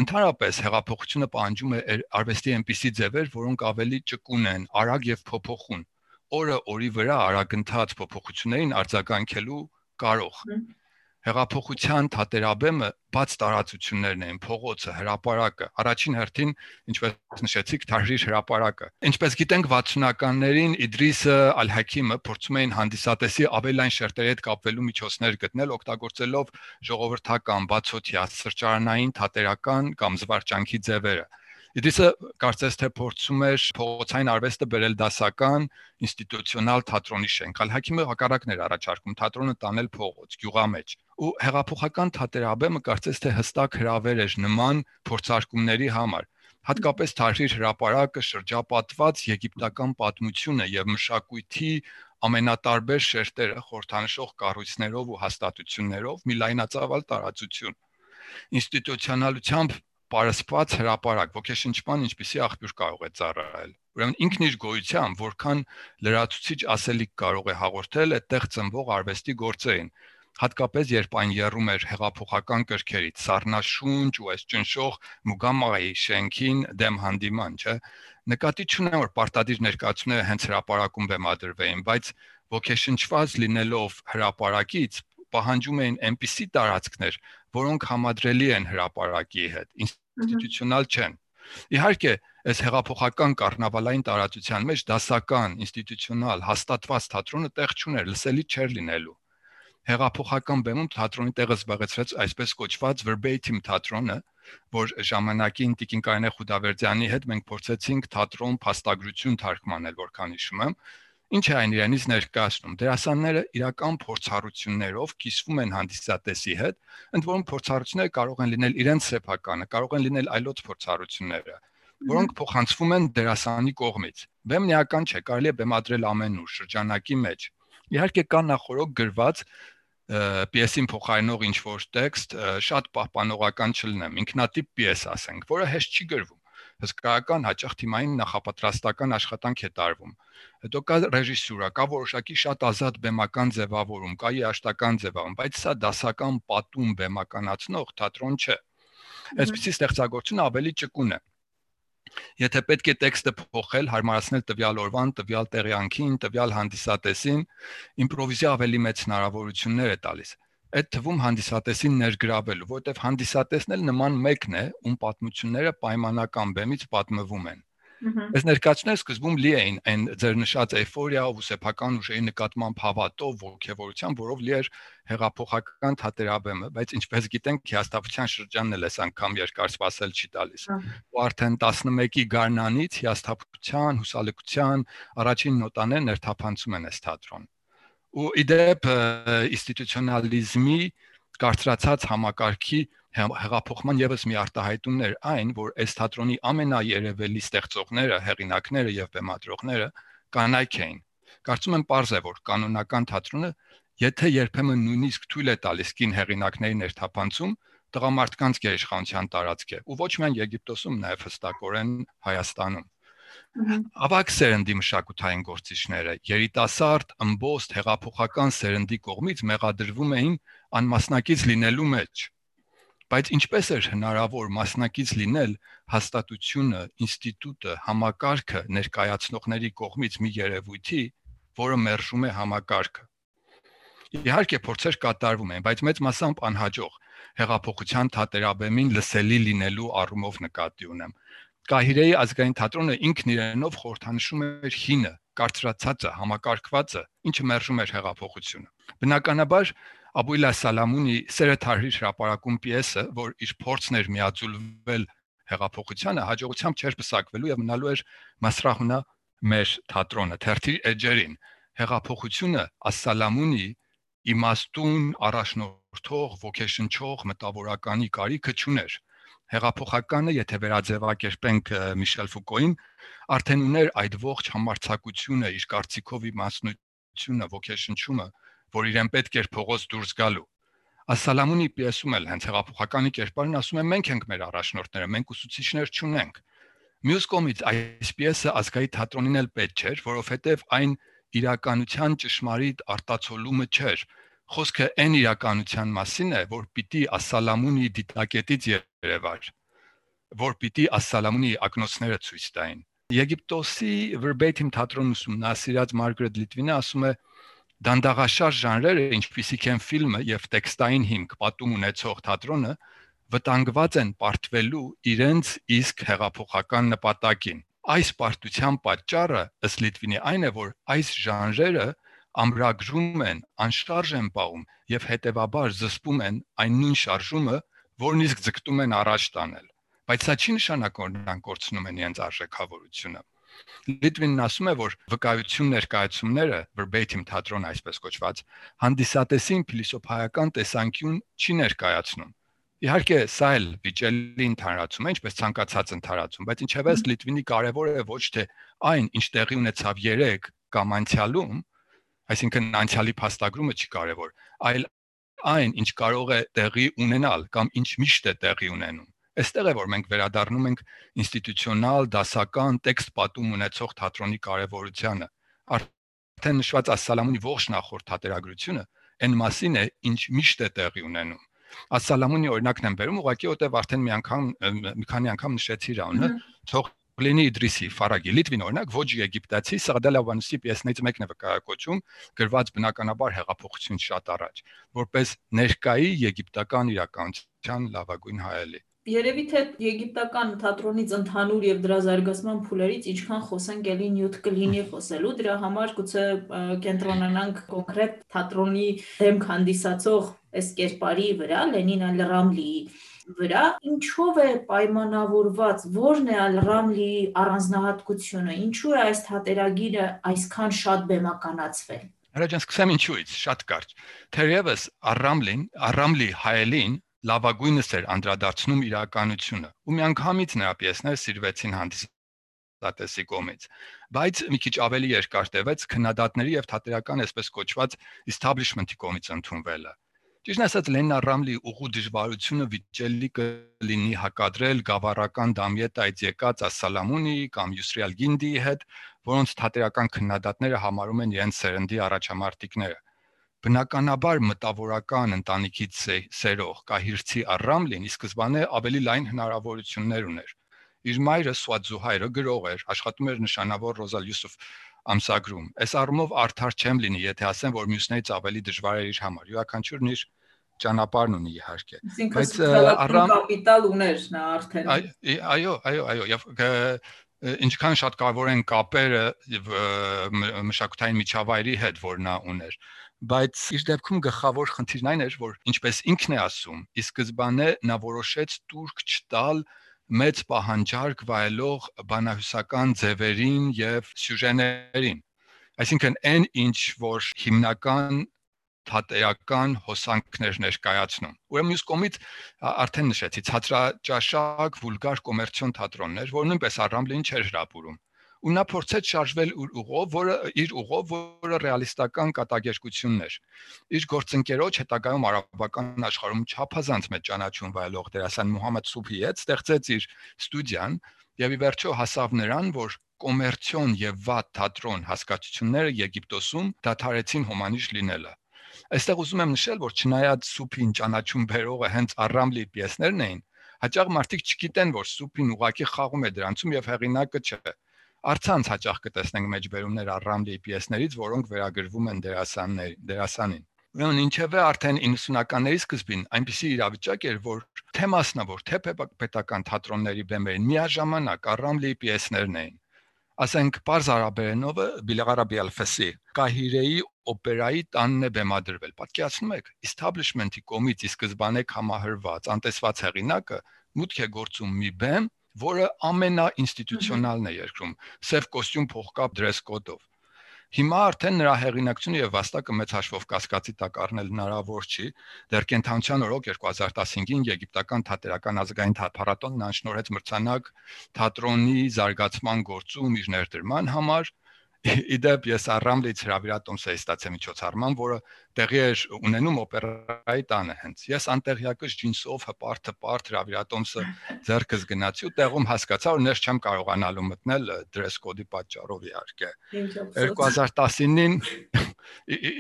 [0.02, 1.80] Ընդհանրապես հեղափոխությունը պահանջում է
[2.20, 5.86] արվեստի այնպիսի ձևեր, որոնք ավելի ճկուն են, արագ եւ փոփոխուն։
[6.38, 9.62] Օրը օրի վրա արագընթաց փոփոխություններին արձագանքելու
[10.04, 10.42] կարող։
[11.28, 16.52] Հեղափոխության թատերաբեմը բաց տարածություններն են, փողոցը, հրաապարակը, առաջին հերթին,
[16.92, 24.44] ինչպես նշեցիք, Թահրիր հրաապարակը։ Ինչպես գիտենք, 60-ականներին Իդրիսը Ալ-Հաքիմը փորձում էին հանդիսատեսի ավելայն շերտերի հետ
[24.48, 26.52] կապվելու միջոցներ գտնել, օգտագործելով
[26.88, 31.26] ժողովրդական, բացօթյա, սրճարանային, թատերական կամ զվարճանքի ձևերը։
[31.76, 32.07] Իդրիսը
[32.42, 35.66] կարծես թե փորձում էր փողոցային արվեստը բերել դասական
[36.09, 40.96] ինստիտուցիոնալ թատրոնի շենք։ Ալ-Հաքիմը հակառակն էր առաջարկում թատրոնը տանել փողոց, գյուղամեջ։
[41.28, 46.28] Ու հեղափոխական թատերաբեմը կարծես թե հստակ հraver էր նման փորձարկումների համար
[46.68, 51.70] հատկապես Թարհիր հրապարակը շրջապատված եգիպտական պատմությունը եւ մշակույթի
[52.28, 57.78] ամենատարբեր շերտերը խորթանշող կառույցներով ու հաստատություններով մի լայնածավալ տարածություն
[58.61, 59.78] ինստիտուցիոնալությամբ
[60.14, 65.64] պարսպած հրաապարակ ոգեշնչման ինչպիսի աղբյուր կարող է ծառայել ուրեմն ինքն իր գոյությամբ որքան
[66.06, 69.90] լրացուցիչ ասելիք կարող է հաղորդել այդտեղ ծնվող արվեստի գործերին
[70.38, 74.98] հատկապես երբ այն երում էր հեղափոխական կրքերից սառնաշունչ ու այս ճնշող
[75.32, 77.74] մուգամայի շենքին դեմ հանդիման չէ
[78.32, 82.12] նկատի չունեմ որ պարտադիր ներկայացումները հենց հրաապարակում բեմադրվեին բայց
[82.54, 85.02] ոգեշնչված լինելով հրաապարակից
[85.34, 87.16] պահանջում էին այնպիսի տարածքներ,
[87.56, 91.16] որոնք համադրելի են հրաապարակի հետ, ինստիտուցիոնալ չեն։
[91.78, 92.12] Իհարկե,
[92.52, 99.16] այս հեղափոխական կառնավալային տարածության մեջ դասական, ինստիտուցիոնալ հաստատված թատրոնը տեղ չուներ, լսելի չէր լինելու։
[99.88, 104.16] Հեղափոխական բեմում թատրոնի տեղը զբաղեցրեց այսպես կոչված verbatim թատրոնը,
[104.76, 110.76] որ ժամանակին Տիկին Կարինե Խուդավերդյանի հետ մենք փորձեցինք թատրոն փաստագրություն թարգմանել, որքան հիշում եմ,
[111.28, 116.76] Ինչ է այն իրենից ներկայացնում։ Դերասանները իրական փորձառություններով կիսվում են հանդիսատեսի հետ,
[117.18, 121.58] ընդ որում փորձառությունները կարող են լինել իրենց սեփականը, կարող են լինել այլոց փորձառությունները,
[122.12, 127.48] որոնք փոխանցվում են դերասանի կողմից։ Բեմն էական չէ, կարելի է բեմադրել ամեն ուր շրջանակի մեջ։
[127.98, 129.44] Իհարկե կա նախորոք գրված
[130.08, 136.38] պիեսին փոխարինող ինչ որ տեքստ շատ պահպանողական չլինեմ, ինքնատիպ պիես ասենք, որը հեշտ չի գրվում
[136.82, 140.12] հսկայական հաճախ թիմային նախապատրաստական աշխատանք է տարվում։
[140.64, 146.38] Հետո կա ռեժիսուրա, կա որոշակի շատ ազատ բեմական ձևավորում, կա երաշտական ձևավորում, բայց սա դասական
[146.52, 148.58] պատում բեմականացնող թատրոն չէ։
[149.42, 151.20] Այսպեսի ստեղծագործությունը ավելի ճկուն է։
[152.40, 157.42] Եթե պետք է տեքստը փոխել, հարմարացնել տվյալ օրվան, տվյալ տեղյանքին, տվյալ հանդիսատեսին,
[158.06, 160.30] իմպրովիզի ավելի մեծ հնարավորություններ է տալիս
[160.76, 167.48] այդ թվում հանդիսատեսին ներգրավելու, որովհետև հանդիսատեսն էլ նման մեկն է, ում պատմությունները պայմանական բեմից պատմվում
[167.54, 167.64] են։
[167.98, 174.22] Այս ներկայացները սկզբում լի էին այն ձեր նշած էֆորիա ու սեփական ուժերի նկատմամբ հավատով ողջևորությամբ,
[174.22, 174.70] որով լի էր
[175.11, 180.70] հեղափոխական թատերաբեմը, բայց ինչպես գիտենք, հիաստապության շրջանն էլ այս անգամ երկար սпасել չի տալիս։
[181.11, 184.88] Ու արդեն 11-ի գարնանից հիաստապության, հուսալեկության
[185.26, 187.50] առաջին նոտաները ներթափանցում են այս թատրոն
[188.18, 188.87] ու իդեպ
[189.54, 190.78] ինստիտուցիոնալիզմի
[191.42, 192.81] կարծրացած համակարգի
[193.18, 199.88] հեղափոխման եւս մի արտահայտումն էր այն, որ այս թատրոնի ամենաերևելի ստեղծողները, հեղինակները եւ բեմադրողները
[200.35, 200.98] կանայք էին։
[201.48, 203.50] Կարծում եմ པարզ է, որ կանոնական թատրոնը,
[204.02, 207.54] եթե երբեմն նույնիսկ թույլ է տալիս կին հեղինակների ներթափանցում,
[207.94, 211.92] տղամարդկանց գերիշխանության տարածք է, ու ոչ միայն Եգիպտոսում, նաև հստակորեն
[212.28, 212.87] Հայաստանում։
[214.06, 220.34] Ավակ սերնդի մշակութային գործիչները երիտասարդ, ըմբոստ, հեղափոխական սերնդի կողմից մեղադրվում էին
[220.80, 222.24] անմասնակից լինելու մեջ։
[223.08, 225.52] Բայց ինչպես էր հնարավոր մասնակից լինել
[225.94, 231.02] հաստատությունը, ինստիտուտը, համակարգը ներկայացնողների կողմից մի երևույթի,
[231.62, 233.06] որը մերժում է համակարգը։
[234.18, 237.00] Իհարկե փորձեր կատարվում են, բայց մեծ մասամբ անհաջող
[237.38, 241.12] հեղափոխության թատերաբեմին լսելի լինելու առումով նկատի ունեմ
[241.68, 248.70] Կահիրեի ազգային թատրոնը ինքն իրենով խորհրդանշում էր հինը, կարծրացածը, համակարգվածը, ինչը մերժում էր հեղափոխությունը։
[249.04, 249.72] Բնականաբար
[250.22, 255.04] Աբուիլա Սալամունի Սերեթարի հրապարակում պիեսը, որ իր փորձն էր միաձուլվել
[255.52, 258.02] հեղափոխությանը, հաջողությամբ չէր պսակվելու եւ մնալու էր
[258.48, 258.98] Մասրահունա
[259.52, 261.37] մեր թատրոնը թերթի էջերին։
[261.78, 263.68] Հեղափոխությունը Ասալամունի
[264.33, 268.98] իմաստուն առաջնորդող ոգեշնչող մտավորականի կարիքը չուներ
[269.52, 272.74] հեղափոխականը, եթե վերաձևակերպենք Միշել Ֆուկոին,
[273.38, 278.26] արդեն ուներ այդ ողջ համարցակությունը, իր կարծիքով իմաստնությունը, ոգեշնչումը,
[278.78, 280.46] որ իրեն պետք էր փողոց դուրս գալու։
[281.08, 286.40] Ասալամունի պիեսում էլ հենց հեղափոխականի կերպարն ասում է մենք ենք մեր առաջնորդները, մենք ուսուցիչներ չունենք։
[287.08, 290.92] Մյուս կողմից այս պիեսը ազգայի թատրոնին էլ պետք չէր, որովհետև այն
[291.38, 294.04] իրականության ճշմարիտ արտացոլումը չէր,
[294.54, 299.48] խոսքը այն իրականության մասին է, որ պիտի Ասալամունի դիտակետից երևար,
[300.42, 302.80] որ պիտի Ասալամունի ակնոցները ցույց տային։
[303.16, 303.92] Եգիպտոսի
[304.24, 307.12] verbatim թատրոն ուսումնասիրած Մարգարետ Լիտվինը ասում է
[307.88, 312.72] դանդաղաշար ժանրերը, ինչպիսիք են ֆիլմը եւ տեքստային հիմք պատում ունեցող թատրոնը,
[313.32, 320.72] վտանգված են պարտվելու իրենց իսկ հեղափոխական նպատակին։ Այս պարտության պատճառը ըստ Լիտվինի այն է, որ
[320.96, 321.88] այս ժանրերը
[322.42, 327.57] ամրագրում են, անշարժ են պահում եւ հետեւաբար զսպում են այն նույն շարժումը,
[328.05, 329.66] որն իսկ ձգտում են առաջ տանել։
[330.09, 333.22] Բայց սա չի նշանակում, որ նրանք կորցնում են իրենց արժեքավորությունը։
[333.88, 338.42] Լիտվինն ասում է, որ վկայություն ներկայացումները verbatim թատրոն այսպես կոչված
[338.85, 342.35] հանդիսատեսին փիլիսոփայական տեսանկյուն չի ներկայացնում։
[342.79, 348.22] Իհարկե, սա էլ վիճելի ընդհանրացում է, ինչպես ցանկացած ընդհանրացում, բայց ինչևէ Լիտվինի կարևոր է ոչ
[348.37, 348.44] թե
[348.92, 351.64] այն, ինչ տեղի ունեցավ 3 կամ անցյալում,
[352.28, 354.32] Այսինքն անցյալի փաստագրումը չի կարևոր,
[354.68, 354.88] այլ
[355.52, 359.90] այն, ինչ կարող է տեղի ունենալ կամ ինչ միշտ է տեղի ունենում։ Այստեղ է որ
[359.94, 360.80] մենք վերադառնում ենք
[361.22, 365.28] ինստիտուցիոնալ, դասական, տեքստ պատում ունեցող թատրոնի կարևորությանը։
[365.78, 368.84] Արդեն նշված Ասալամունի ողջ նախորդ թատերագրությունը
[369.18, 371.40] այն մասին է, ինչ միշտ է տեղի ունենում։
[371.98, 374.44] Ասալամունի օրինակն եմ բերում, ուղղակի որտեվ արդեն մի անգամ
[374.98, 376.28] մի քանի անգամ նշեցի իրանը,
[376.70, 382.02] թող Պլինի Իդրիսի Ֆարագի Լիտվին օրինակ ոչ եգիպտացի Սաղդալավանուսի պիեսներից մեկն է վկայակոչում
[382.38, 384.62] գրված բնականաբար հեղափոխություն շատ առաջ
[385.02, 393.07] որպես ներկայի եգիպտական իրականության լավագույն հայելի Երևի թե եգիպտական թատրոնից ընդհանուր եւ դրա զարգացման փուլերից
[393.12, 396.24] ինչքան խոսենք ելի նյութ կլինի խոսելու դրա համար գուցե
[396.87, 400.28] կենտրոնանանք կոնկրետ թատրոնի դեմք հանդիսացող
[400.61, 402.83] այս կերպարի վրա Լենին Ալրամլիի
[403.36, 407.08] վրա ինչով է պայմանավորված որն է Ալ-Ռամլի
[407.42, 412.06] առանձնահատկությունը ինչու է այս թատերագիրը այսքան շատ բեմականացվել
[412.38, 413.94] Հրաժան սկսեմ ինչուից շատ կարճ
[414.36, 416.96] Թերևս Ալ-Ռամլին Ալ-Ռամլի հայելին
[417.28, 423.70] լավագույնս էր անդրադարձնում իրականությունը ու միանգամից նրա պիեսները սիրվեցին հանդիսատեսի կողմից
[424.18, 427.96] բայց մի քիչ ավելի երկար տևեց քննադատների եւ թատերական այսպես կոչված
[428.32, 429.92] establishment-ի կողմից ընդունվելը
[430.48, 438.14] Ճիշտ ասած Լենա Ռամլի ուղու դժվարությունը վիճելի կլինի հակադրել գավառական դամյետայից եկած Ասալամունի կամ Յուսրիալ
[438.20, 438.87] Գինդիի հետ,
[439.28, 442.96] որոնց թատերական քննադատները համարում են իրենց սերնդի առաջամարտիկները։
[443.68, 446.00] Բնականաբար մտավորական ընտանիքից
[446.40, 450.56] սերող Կահիրցի Առամլին ի սկզբանե ավելի լայն հնարավորություններ ուներ
[451.08, 454.56] Իր մայրը Սուադ Զուհայրը գրող էր, աշխատում էր նշանավոր Ռոզալ Յուսուֆ
[455.12, 459.52] ամսագրում։ Այս առումով արդար չեմ լինի, եթե ասեմ, որ մյուսներից ավելի դժվար էր իր համար։
[459.52, 460.24] Յուրաքանչյուրն իր
[460.84, 462.00] ճանապարհն ունի իհարկե
[462.34, 462.52] բայց
[463.06, 466.46] առամ կապիտալ ուներ նա արդեն այո այո այո եւ
[467.68, 469.24] ինչքան շատ կարևոր են կապերը
[470.70, 472.78] մշակութային միջավայրի հետ որ նա ուներ
[473.30, 477.96] բայց իր դեպքում գլխավոր խնդիրն այն էր որ ինչպես ինքն է ասում ի սկզբանե նա
[478.04, 479.62] որոշեց турք չտալ
[480.22, 485.18] մեծ պահանջարկ վայելող բանահյուսական ձևերին եւ սյուժեներին
[485.82, 488.22] այսինքն այն ինչ որ հիմնական
[488.90, 492.18] թատերական հոսանքներ ներկայացնում։ Ուրեմն մյուս կողմից
[492.72, 497.98] արդեն նշեցի ցածրաճաշակ վուլգար կոմերցիոն թատրոններ, որ նույնպես առամլին չէր հրապուրում
[498.46, 503.38] ու նա փորձեց շարժվել իր ուղով, որը իր ուղով, որը ռեալիստական կատակերգությունն էր։
[503.98, 510.09] Իր գործընկերոջ հետագայում արաբական աշխարհում չափազանց մեծ ճանաչում վայելող դերասան Մուհամմադ Սուփի հետ ստեղծեց իր
[510.46, 510.98] ստուդիան
[511.42, 518.33] եւ ի վերջո հասավ նրան, որ կոմերցիոն եւ վատ թատրոն հասկացությունները Եգիպտոսում դադարեցին հոմանիշ լինելը։
[518.88, 523.42] Այստեղ ուզում եմ նշել, որ չնայած Սուփին ճանաչում բերողը հենց Արամլի պիեսներն էին,
[523.85, 527.74] հաճախ մարդիկ չգիտեն, որ Սուփին ուղակի խաղում է դրանցում եւ հեղինակը չէ։
[528.33, 533.64] Արցանց հաճախ կտեսնենք մեջբերումներ Արամլի պիեսներից, որոնք վերագրվում են դերասաններ, դերասանին։
[533.98, 537.62] Ուրեմն ինչևէ արդեն 90-ականների սկզբին այնպիսի իրավիճակ էր, որ
[537.98, 538.81] թե մասնավոր, թե
[539.20, 542.77] պետական թատրոնների բեմերին միաժամանակ Արամլի պիեսներն էին։
[543.38, 546.07] Ասենք Պարզ արաբերենովը Բիլաղարաբի ալֆեսի
[546.38, 546.96] Կահիրեի
[547.33, 553.61] օպերայի տանն է բեմադրվել։ Պատկերացնում եք, establishment-ի կողմից ի սկզբանե համահրված, անտեսված հեղինակը
[554.03, 555.31] մուտք է գործում մի բեմ,
[555.62, 557.94] որը ամենաինստիտուցիոնալն է երկրում,
[558.27, 560.03] սև կոստյում փողկապ դրես կոդով։
[560.76, 565.07] Հիմա արդեն նրա հեղինակությունը եւ վաստակը մեծ հաշվով կասկածի տակ առնել հնարավոր չի։
[565.54, 570.68] Դեռ կենթանության օրոք 2015-ին եգիպտական թատերական ազգային թատրոնն անշնորհեց մրցանակ
[571.20, 574.33] թատրոնի զարգացման գործում իր ներդրման համար
[574.86, 578.18] Իդեպ ես առամլից հրավիրատոմս էի ստացել միջոցառման, որը
[578.58, 584.04] տեղի էր ունենում օպերայի տանը հենց։ Ես անտեղյակս ջինսով հպարտ հպարտ հրավիրատոմսը
[584.48, 587.66] ձեռքս գնացի ու տեղում հասկացա, որ ներս չեմ կարողանալու մտնել
[587.98, 589.50] դրես կոդի պատճառով իհարկե։
[590.22, 591.34] 2019-ին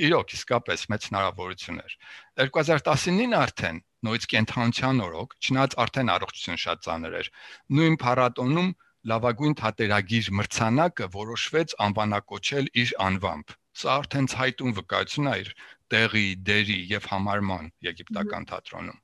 [0.08, 1.96] իրոք իսկապես մեծ հնարավորություն էր։
[2.42, 7.30] 2019-ին արդեն նույնիսկ կենթանության օրոք, չնայած արդեն առողջություն շատ ծանր էր,
[7.78, 8.68] նույն փառատոնում
[9.08, 15.52] լավագույն թատերագիր մրցանակը որոշվեց անվանակոչել իր անվամբ։ Սա արդեն ցայտուն վկայություն է իր
[15.94, 18.98] տեղի, դերի եւ համարման եգիպտական թատրոնում։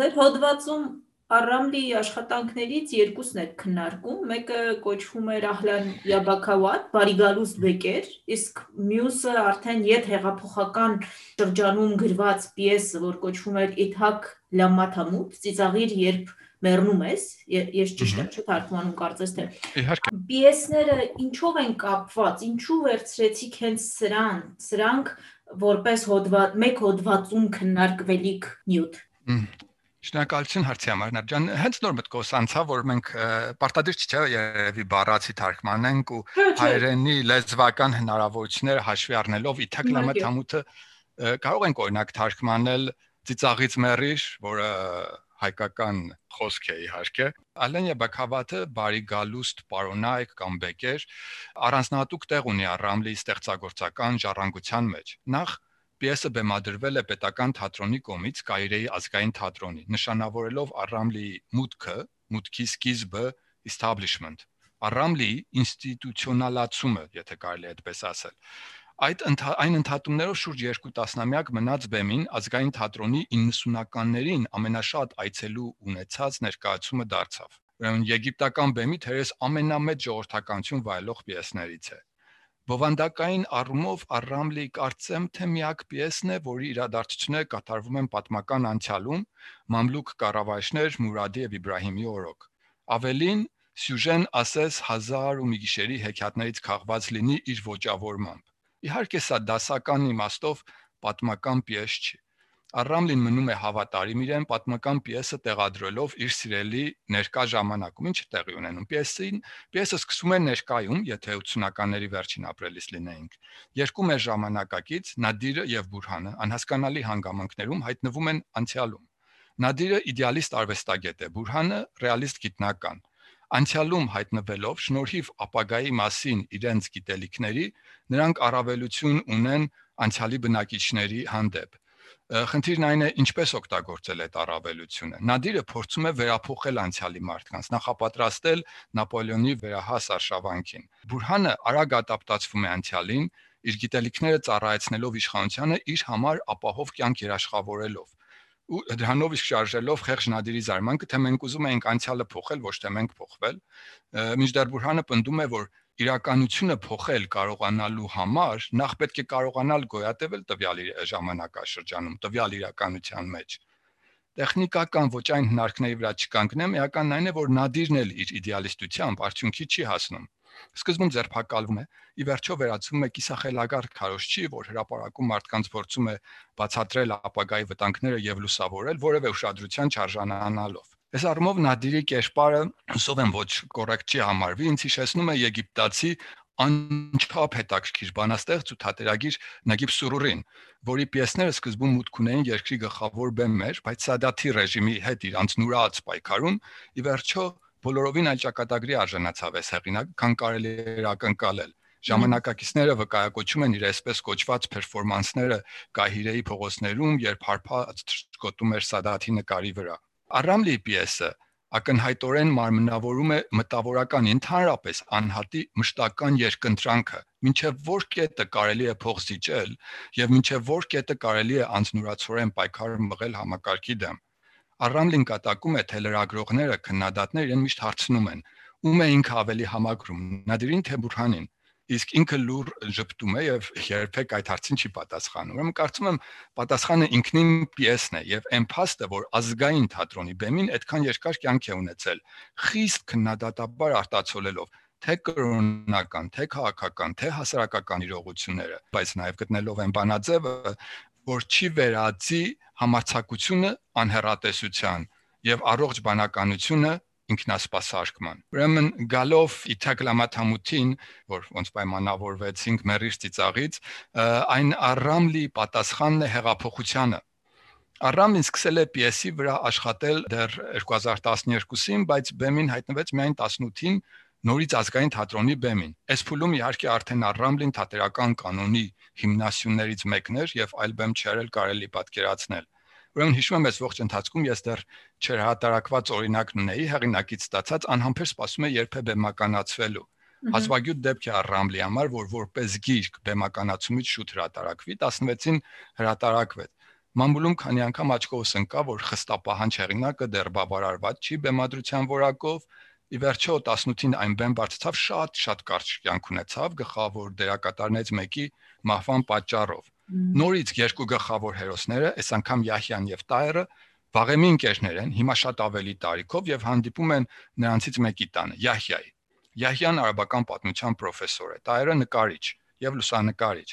[0.00, 0.84] Ձեր հոդվածում
[1.30, 9.84] Արամլի աշխատանքներից երկուսն եք քննարկում, մեկը կոչվում էր Ահլան Յաբակավատ, Բարիգալուս Բեկեր, իսկ մյուսը արդեն
[9.90, 17.94] ետ հեղափոխական շրջանում գրված պիեսը, որ կոչվում էր Իթակ Լամաթամուտ, ծիծաղիր երբ մեռնում ես, ես
[18.00, 19.46] ճիշտ եմ չէ թարգմանում կարծես թե։
[19.80, 25.10] Իհարկե։ Պիեսները ինչով են կապված, ինչու վերցրեցիք հենց սրան, սրանք
[25.64, 29.00] որպես հոդված, մեկ հոդվածում քննարկվելիք նյութ։
[30.00, 33.08] Շնորհակալություն հարցի համար, Նարջան։ Հենց նոր մտքոս անցա, որ մենք
[33.60, 36.20] պարտադիր չէ երևի բառացի թարգմանենք ու
[36.60, 40.62] հայերենի լեզվական հնարավորությունները հաշվի առնելով իթակլամը թամութը
[41.44, 42.88] կարող ենք օրինակ թարգմանել
[43.28, 44.70] ծիծաղից մեռիր, որը
[45.40, 45.98] հայկական
[46.36, 47.26] խոսք է իհարկե
[47.66, 51.08] Ալենիա Բակավատը բարի գալուստ պարոնայք կամ բեկեր
[51.70, 55.58] առանձնահատուկ տեղ ունի Ռամլի ստեղծագործական ժառանգության մեջ նախ
[56.00, 61.96] Պիեսը բեմադրվել է պետական թատրոնի կողմից Կայրեի ազգային թատրոնի, նշանավորելով Արամլիի մուտքը,
[62.36, 63.24] մուտքի սկիզբը
[63.68, 64.46] establishment,
[64.88, 68.36] Արամլիի ինստիտուցիոնալացումը, եթե կարելի է այդպես ասել։
[69.00, 77.06] Այդ այն ընդհատումներով շուրջ 2 տասնամյակ մնաց բեմին ազգային թատրոնի 90-ականներին ամենաշատ այցելու ունեցած ներկայացումը
[77.12, 81.98] դարձավ։ Ուրեմն եգիպտական բեմի թերես ամենամեծ ժողովրդականություն վայելող պիեսներից է։
[82.72, 89.24] Բովանդակային առումով Արամլի կարծեմ թե միակ պիեսն է, որի իրադարձությունները կատարվում են պատմական անցյալում,
[89.76, 92.50] մամլուք կառավարիչներ Մուրադի եւ Իբրահիմի օրոք։
[93.00, 93.42] Ավելին,
[93.80, 98.49] սյուժեն ասես 1000 ու մի գիշերի հեքիաթներից քաղված լինի իր ոճավորմամբ
[98.86, 100.60] Իհարկե սա դասական իմաստով
[101.04, 102.18] պատմական պիես չի։
[102.80, 106.82] Արամլին մնում է հավատարիմ իրեն պատմական պիեսը տեղադրելով իր սիրելի
[107.16, 109.42] ներկա ժամանակում, ինչ տեղի ունենում պիեսին,
[109.74, 113.36] պիեսը սկսում է ներկայում, եթե 80-ականների վերջին ապրելիս լինեինք։
[113.82, 119.06] Երկու մեր ժամանակակից Նադիրը եւ Բուրհանը անհասկանալի հանգամանքներում հայտնվում են անցյալում։
[119.66, 123.02] Նադիրը իդեալիստ արվեստագետ է, Բուրհանը ռեալիստ գիտնական
[123.58, 127.66] անցյալում հայտնվելով շնորհիվ ապագայի մասին իրենց գիտելիքների
[128.14, 129.68] նրանք առավելություն ունեն
[130.06, 131.80] անցյալի բնակիչների հանդեպ
[132.30, 138.62] Խնդիրն այն է, ինչպես օգտագործել այդ առավելությունը։ Նադիրը փորձում է վերափոխել անցյալի մարդկանց, նախապատրաստել
[139.00, 143.26] Նապոլեոնի վերահաս արշավանքին։ Բուրհանը արագ ադապտացվում է անցյալին,
[143.70, 148.14] իր գիտելիքները ծառայեցնելով իշխանությանը իր համար ապահով կյանք երաշխավորելով
[148.70, 152.92] ու դրանով իսկ շարժելով խեղճ նադիրի զարմանքը, թե մենք ուզում ենք անցյալը փոխել, ոչ թե
[152.96, 153.56] մենք փոխվել։
[154.40, 155.64] Միջդեռ Բուրհանը պնդում է, որ
[156.00, 160.78] իրականությունը փոխել կարողանալու համար նախ պետք է կարողանալ գոյատևել տվյալ
[161.10, 163.58] ժամանակաշրջանում, տվյալ իրականության մեջ։
[164.40, 169.66] Տեխնիկական ոչ այն հնարքների վրա չկանգնեմ, էականն այն է, որ նադիրն էլ իր իդեալիստությամբ արդյունքի
[169.74, 170.28] չի հասնում։
[170.80, 171.84] Սկզբում ձերբակալվում է,
[172.20, 176.14] ի վերջո վերածվում է կիսախելագար քարոշչի, որ հրաապարակում մարդկանց փորձում է
[176.60, 182.58] բացատրել ապագայի վտանգները եւ լուսավորել որևէ ուշադրության չարժանանալով։ Այս առումով Նադիրի կերպարը
[182.94, 186.10] ուսով եմ ոչ կոռեկտ չի համարվի, ինձ հիշեցնում է եգիպտացի
[186.60, 189.38] անչափ հետաքրքիր բանաստեղծ ու թատերագիր
[189.70, 190.42] Նագիբ Սուրուրին,
[190.90, 196.60] որի պիեսները սկզբում մուտք ունեին երկրի գլխավոր բեմեր, բայց Սադաթի ռեժիմի հետ իրանց նուրաց պայքարում
[197.00, 197.44] ի վերջո
[197.86, 201.70] բոլորովին այլ ճակատագրի արժանացավ այս հեղինակ, քան կարելի էր ակնկալել։
[202.08, 205.58] Ժամանակակիցները վկայակոչում են իր այսպես կոչված պերֆորմանսները
[205.98, 209.96] Կահիրեի փողոցներում, երբ հարփած գոտում էր Սադաթի նկարի վրա։
[210.40, 211.30] Արամլի պիեսը
[211.78, 219.76] ակնհայտորեն մարմնավորում է մտավորական ընդհանրապես անհատի մշտական երկընտրանքը, ինչև որ կետը կարելի է փող զիջել
[220.20, 224.18] եւ ինչև որ կետը կարելի է անznուրացորեն պայքար մղել համակարգի դեմ։
[224.86, 228.44] Արամլին կատակում է թե լրագրողները քննադատներ իրեն միշտ հարցնում են.
[228.90, 231.48] ում է ինքը ավելի համակրում՝ Նադիրին թե Բուրհանին
[231.90, 236.18] իսկ ինքը լուր ճպտում է եւ երբեք այդ հարցին չի պատասխանում։ Ուրեմն կարծում եմ
[236.60, 241.74] պատասխանը ինքնին պիեսն է եւ այն փաստը, որ ազգային թատրոնի բեմին այդքան երկար կյանք է
[241.80, 242.22] ունեցել,
[242.70, 250.52] խիստ քննադատաբար արտացոլելով թե կրոնական, թե քաղաքական, թե հասարակական իրողությունները, բայց նաև գտնելով այն բանաձևը,
[251.28, 252.42] որ չի վերածի
[252.80, 253.70] համարցակությունը
[254.02, 255.06] անհերատեսության
[255.50, 256.92] եւ առողջ բանականությունը
[257.30, 260.92] ինքնասպասարկման։ Ուրեմն գալով իթակլամաթամուտին,
[261.30, 263.78] որ ոնց պայմանավորվեցինք մերիր ծիծաղից,
[264.56, 267.20] այն առամլի պատասխանն է հեղափոխությանը։
[268.00, 270.54] Արամին սկսել է պիեսի վրա աշխատել դեռ
[270.88, 273.98] 2012-ին, բայց բեմին հայտնվեց միայն 18-ին
[274.48, 278.84] նորից ազգային թատրոնի բեմին։ Այս փուլում իհարկե արդեն Արամլին թատերական կանոնի
[279.20, 282.64] հիմնասյուններից մեկն էր եւ այլ բեմ չերել կարելի պատկերացնել։
[283.10, 284.82] Ուրեմն հիշում եմ, այս ողջ ընթացքում ես դեռ
[285.20, 290.04] չհրատարակված օրինակն ունեի, հեղինակից ստացած անհամբեր սպասում է երբ է բեմականացվելու։
[290.54, 295.58] Հազվագյուտ դեպք է Ռամլի համար, որ որպես գիրք բեմականացումից շուտ հրատարակվի, 16-ին
[296.00, 296.70] հրատարակվեց։
[297.20, 302.60] Մամուլում քանի անգամ աչքովս ընկա, որ խստապահանջ հեղինակը դեռ բավարարված չի բեմադրության որակով,
[303.10, 308.46] ի վերջո 18-ին այն բեմ բարձրացավ շատ շատ կարճ կյանք ունեցավ գլխավոր դերակատարներից մեկի
[308.90, 313.62] մահվան պատճառով Նորից երկու գլխավոր հերոսները, այս անգամ Յահյան եւ Տայրը,
[314.16, 317.26] վաղեմի ընկերներ են, հիմա շատ ավելի տարիքով եւ հանդիպում են
[317.62, 319.12] նրանցից մեկի տանը, Յահյայի։
[319.62, 322.44] Յահյան արաբական պատմության պրոֆեսոր է, Տայրը նկարիչ
[322.90, 323.70] եւ լուսանկարիչ։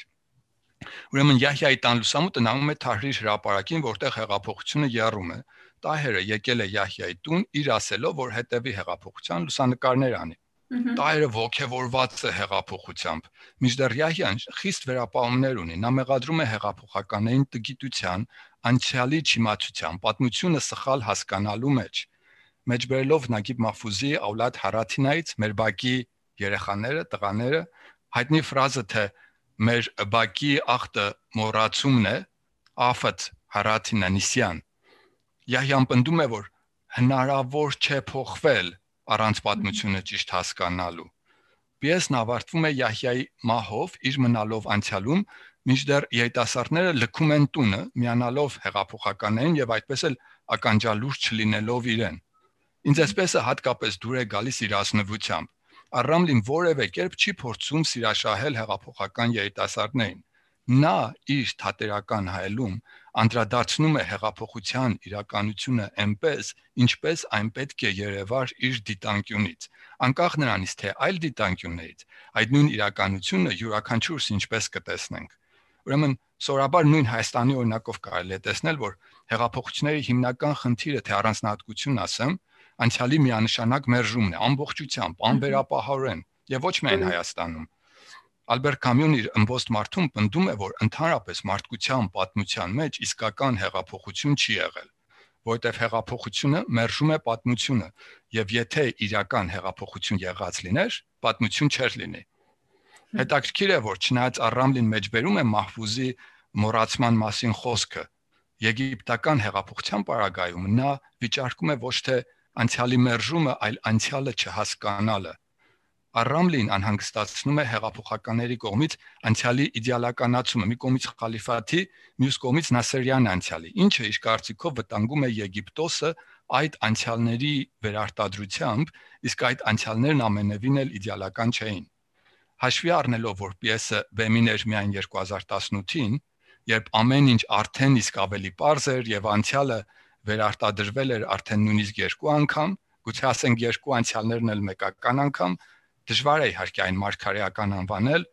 [1.18, 5.38] Ուրեմն Յահյայի տան լուսամուտը նայում է Թահրիր հրապարակին, որտեղ հեղափոխությունը եռում է։
[5.86, 10.36] Տահերը եկել է Յահյայի տուն իր ասելով, որ հետևի հեղափոխության լուսանկարներ անի։
[10.68, 13.28] Տայրը ողքեվորված է հեղափոխությամբ։
[13.64, 18.26] Միջդեռ Յահյան խիստ վերապահումներ ունի։ Նա մեղադրում է հեղափոխականներին տգիտության,
[18.68, 22.02] անցյալի չիմացության, պատմությունը սխալ հասկանալու մեջ։
[22.68, 25.96] Մեջբերելով Նագիբ Մահֆուզի Աուլադ Հարաթինայից մեր բակի
[26.44, 27.62] երեխաները, տղաները
[28.18, 29.04] հայտնի ֆրազը թե
[29.68, 31.06] մեր բակի ախտը
[31.38, 32.16] մոռացումն է,
[32.88, 33.24] աֆտ
[33.56, 34.60] Հարաթինանիսյան։
[35.48, 36.48] Յահյան պնդում է, որ
[36.98, 38.66] հնարավոր չէ փոխվել
[39.14, 41.06] առանց պատմությունը ճիշտ հասկանալու։
[41.78, 45.22] Պիեսն ավարտվում է Յահյայի մահով, իր մնալով անցյալում,
[45.68, 50.18] մինչդեռ երիտասարդները լքում են տունը, միանալով հեղափոխականներին եւ այդպես էլ
[50.58, 52.20] ականջալուրջ չլինելով իրեն։
[52.88, 55.52] Ինձ այսպես է հատկապես դուր է գալիս իր ասնվությամբ։
[55.98, 60.24] Արամլին որևէ կերպ չի փորձում սիրաշահել հեղափոխական երիտասարդներին
[60.68, 60.96] նա
[61.32, 62.72] իր թատերական հայելում
[63.18, 66.50] անդրադարձնում է հեղափոխության իրականությունը այնպես,
[66.84, 69.68] ինչպես այն պետք է երևար իր դիտանկյունից,
[70.06, 72.04] անկախ նրանից թե այլ դիտանկյուններից
[72.38, 75.34] այդ նույն իրականությունը յուրաքանչյուրս ինչպես կտեսնենք։
[75.88, 76.14] Ուրեմն
[76.48, 78.92] սորաբար նույն Հայաստանի օրինակով կարելի է տեսնել, որ
[79.32, 82.36] հեղափոխությունների հիմնական խնդիրը թե առանձնահատկություն ասեմ,
[82.86, 86.22] անցյալի միանշանակ մերժումն է, ամբողջությամբ, անվերապահորեն
[86.54, 87.66] եւ ոչ միայն Հայաստանում
[88.48, 94.54] Ալբերտ Կամյուն իր ըմբոստ մարդում պնդում է, որ ընդհանրապես մարդկության պատմության մեջ իսկական հեղափոխություն չի
[94.56, 94.88] եղել,
[95.50, 97.88] որտեղ հեղափոխությունը մերժում է պատմությունը,
[98.38, 102.22] եւ եթե իրական հեղափոխություն եղած լիներ, պատմություն չէր լինի։
[103.18, 106.08] Հետաքրքիր է, որ չնայած Արամլին մեջբերում է Մահֆուզի
[106.64, 108.04] մոռացման մասին խոսքը,
[108.58, 110.92] Եգիպտական հեղափոխության պարագայում նա
[111.22, 112.16] վիճարկում է ոչ թե
[112.64, 115.34] անցյալի մերժումը, այլ անցյալը չհասկանալը։
[116.18, 118.94] Արամլին անհանգստացնում է հեղափոխականների կողմից
[119.28, 121.82] անցյալի իդեալականացումը, մի կողմից խալիֆաթի,
[122.22, 126.10] մյուս կողմից Նասերյան անցյալի, ինչը իր կարծիքով վտանգում է Եգիպտոսը
[126.58, 127.52] այդ անցյալների
[127.84, 128.92] վերարտադրությամբ,
[129.28, 131.86] իսկ այդ անցյալներն ամենևին էլ իդեալական չէին։
[132.58, 136.14] Հաշվի առնելով, որ պիեսը բեմին էր միայն 2018-ին,
[136.68, 139.78] երբ ամեն ինչ արդեն իսկ ավելի པարզ էր եւ անցյալը
[140.28, 142.74] վերարտադրվել էր արդեն նույնիսկ երկու անգամ,
[143.08, 145.54] գուցե ասենք երկու անցյալներն էլ մեկական անգամ,
[146.08, 148.24] դժվար է իհարկե այն մարգարեական անվանել,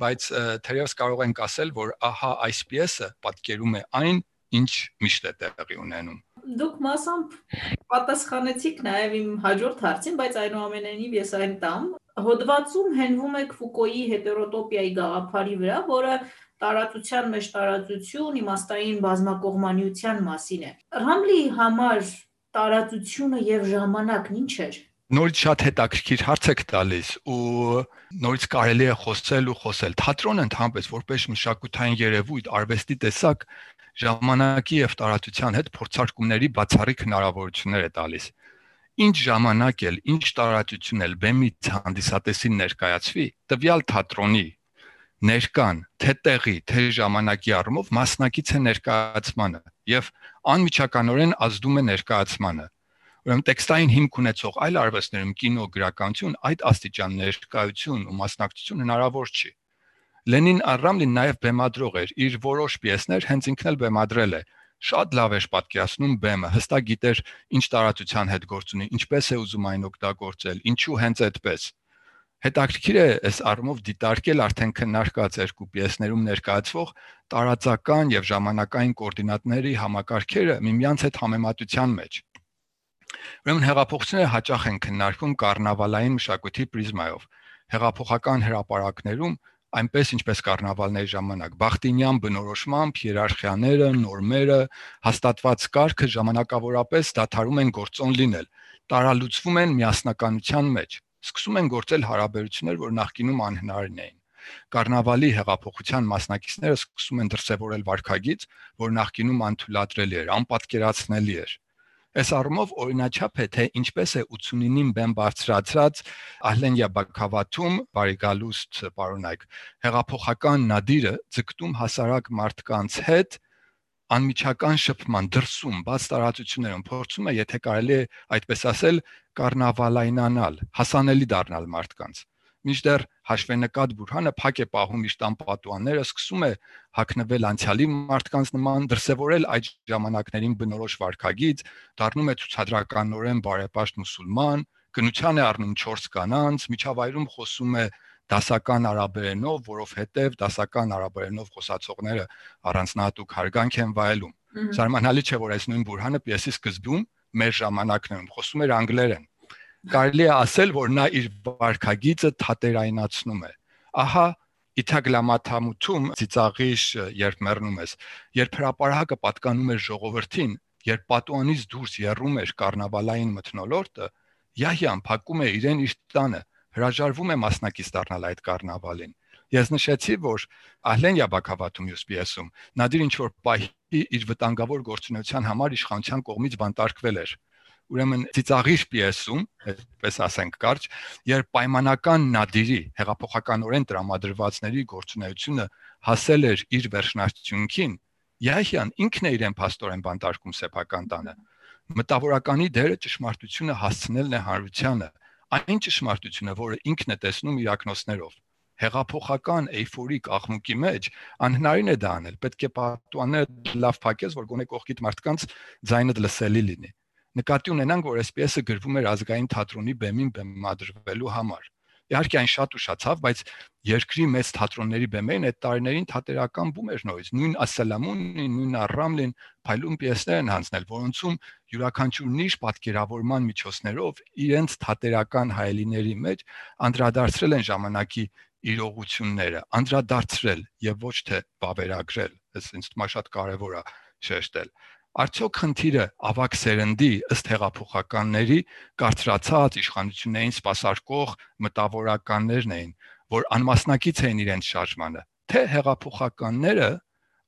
[0.00, 0.26] բայց
[0.66, 4.20] թերևս կարող ենք ասել, որ ահա այս պիեսը պատկերում է այն,
[4.60, 4.70] ինչ
[5.04, 6.18] միշտ է տեղի ունենում։
[6.60, 7.34] Դուք մասամբ
[7.92, 11.88] պատասխանեցիք նաև իմ հաջորդ հարցին, բայց այնուամենայնիվ ես այն տամ։
[12.20, 16.16] Հոդվածում հենվում եք Ֆուկոյի հետերոտոպիայի գաղափարի վրա, որը
[16.64, 20.72] տարածության մեջ տարածություն, իմաստային բազմակողմանիության մասին է։
[21.04, 22.02] Ռամլի համար
[22.58, 24.80] տարածությունը եւ ժամանակն ինչ էր։
[25.10, 27.78] Նորից շատ հետաքրքիր հարց եք տալիս ու
[28.22, 33.42] նորից կարելի է խոսել ու խոսել։ Թատրոնը ընդհանրապես որպես մշակութային երևույթ, արվեստի տեսակ
[34.04, 38.30] ժամանակի եւ տարածության հետ փորձարկումների բացառիկ հնարավորություններ է տալիս։
[39.10, 44.48] Ինչ ժամանակ էլ, ինչ տարածություն էլ բեմից հանդիսատեսին ներկայացվի, տվյալ թատրոնի
[45.20, 50.14] ներկան, թե տեղի, թե ժամանակի առումով մասնակից է ներկայացմանը եւ
[50.54, 52.66] անմիջականորեն ազդում է ներկայացմանը։
[53.26, 59.50] Ուրեմն տեքստային հիմք ունեցող այլ արվեստներում կինո, գրականություն այդ աստիճան ներկայություն ու մասնակցություն հնարավոր չի։
[60.30, 64.42] Լենին Արամլին նաև բեմադրող էր, իր որոշ պիեսներ հենց ինքն էլ բեմադրել է։
[64.90, 67.22] Շատ լավ էր պատկերացնում բեմը, հստակ գիտեր
[67.60, 71.68] ինչ տարածության հետ գործ ունի, ինչպես է ուզում այն օգտագործել, ինչու հենց այդպես
[72.40, 76.92] Հետաքրքիր է այս առումով դիտարկել արդեն քննարկած երկու պիեսներում ներկայացվող
[77.34, 82.20] տարածական եւ ժամանակային կոորդինատների համակարգերը միմյանց հետ համեմատության մեջ։
[83.44, 87.26] Ուրեմն հեղափոխությունները հաճախ են քննարկվում կառնավալային մշակույթի պրիզմայով։
[87.74, 89.36] Հեղափոխական հրապարակներում
[89.80, 94.58] այնպես ինչպես կառնավալների ժամանակ Բախտինյան բնորոշմամբ հիերարխիաները, նորմերը,
[95.06, 98.50] հաստատված կարգը ժամանակավորապես դադարում են գործոն լինել,
[98.90, 104.16] տարալուծվում են միասնականության մեջ սկսում են գործել հարաբերություններ, որ նախկինում անհնարին էին։
[104.74, 108.46] Կարնավալի հեղափոխության մասնակիցները սկսում են դրսևորել վարկագիծ,
[108.80, 111.52] որ նախկինում անթույլատրելի էր, անպատկերացնելի էր։
[112.10, 116.00] Այս առումով օրինաչափ է թե ինչպես է 89-ին բեմ բարձրացած
[116.50, 119.44] Ահլենյա Բակավաթում բարիգալուստ պարոնայք
[119.86, 123.38] հեղափոխական նադիրը ձգտում հասարակ մարդկանց հետ
[124.18, 128.02] անմիջական շփման դրսում բաց տարածություններում փորձում է, եթե կարելի է
[128.40, 129.00] այդպես ասել,
[129.38, 132.24] կարնավալայնանալ, հասանելի դառնալ մարդկանց։
[132.68, 136.50] Մինչդեռ հաշվենկատ Բուրհանը փակ է պահում իր տան պատուանները, սկսում է
[136.98, 141.64] հակնվել անցյալի մարդկանց նման, դրսևորել այդ ժամանակներին բնորոշ վարքագիծ,
[142.00, 144.66] դառնում է ցուցադրականորեն բարեպաշտ մուսուլման,
[145.00, 147.86] կնության է առնում 4 կանանց, միջավայրում խոսում է
[148.30, 152.26] դասական արաբերենով, որովհետև դասական արաբերենով խոսացողները
[152.70, 154.34] առանձնահատուկ հարգանք են վայելում։
[154.76, 157.02] Զարմանալի չէ, որ այս նույն Բուրհանը պիեսի սկզբում
[157.40, 159.24] մեր ժամանակներում խոսում էր անգլերեն։
[159.88, 163.52] Կարելի է ասել, որ նա իր վարքագիծը թատերայնացնում է։
[164.02, 164.24] Ահա
[164.80, 166.84] Իթագլամաթամութում ծիծաղիշ
[167.20, 167.94] երբ մեռնում ես,
[168.40, 170.52] երբ հրաապարակը պատկանում էր ժողովրդին,
[170.90, 174.10] երբ պատուանից դուրս երում էր կառնավալային մթնոլորտը,
[174.60, 176.40] Յահյան փակում է իրեն իր տանը
[176.76, 179.12] հրաժարվում է մասնակից դառնալ այդ կառնավալին։
[179.50, 180.44] Ես նշեցի, որ
[180.90, 182.50] Ահլեն Յաբակավատում յուս պիեսում
[182.80, 187.32] Նադիր ինչ որ պահի իր վտանգավոր գործունեության համար իշխանության կողմից բանտարկվել էր։
[187.90, 190.84] Ուրեմն ծիծաղիր պիեսում, այդպես ասենք կարճ,
[191.30, 195.66] երբ պայմանական Նադիրի հեղափոխականորեն տրամադրվածների գործունեությունը
[196.10, 197.96] հասել էր իր վերջնաշրջությունին,
[198.40, 201.34] Յահյան ինքն է իրեն փաստորեն բանտարկում սեփական տանը։
[201.98, 205.08] Մտավորականի դերը ճշմարտությունը հասցնելն է հանրությանը
[205.58, 208.38] այն ճշմարտությունը, որը ինքն է տեսնում իր ակնոցներով։
[208.80, 211.10] Հեղափոխական էйֆորիկ աղմուկի մեջ
[211.50, 215.46] անհնարին է դա անել։ Պետք է պատուանները լավ փակես, որ գոնե կողքիդ մարդկանց
[215.90, 216.94] ձայնը լսելի լինի։
[217.38, 221.68] Նկատի ունենանք, որ այսպես գրվում էր ազգային թատրոնի բեմին բեմադրվելու համար։
[222.10, 223.40] Իհարկե այն շատ ուշացավ, բայց
[223.86, 229.34] երկրի մեծ թատրոնների բեմերին այդ տարիներին թատերական բում էր նորից։ Նույն Ասելամունին, նույն Արամլին
[229.68, 231.38] փայլուն պիեսներ են հանձնել, որոնցում
[231.70, 236.44] յուրաքանչյուր նիշ պատկերավորման միջոցներով իրենց թատերական հայելիների մեջ
[236.90, 238.24] անդրադարձրել են ժամանակի
[238.74, 243.82] իրողությունները, անդրադարձրել եւ ոչ թե բավերագրել։ Այս ինձ թվում է շատ կարեւոր է
[244.26, 244.74] շեշտել։
[245.18, 248.58] Արդյոք խնդիրը ավակ սերնդի ըստ հեղափոխականների
[249.02, 251.32] կարծրացած իշխանություններին սпасարկող
[251.66, 252.92] մտավորականներն էին,
[253.34, 256.90] որ անմասնակից էին իրենց շարժմանը, թե հեղափոխականները,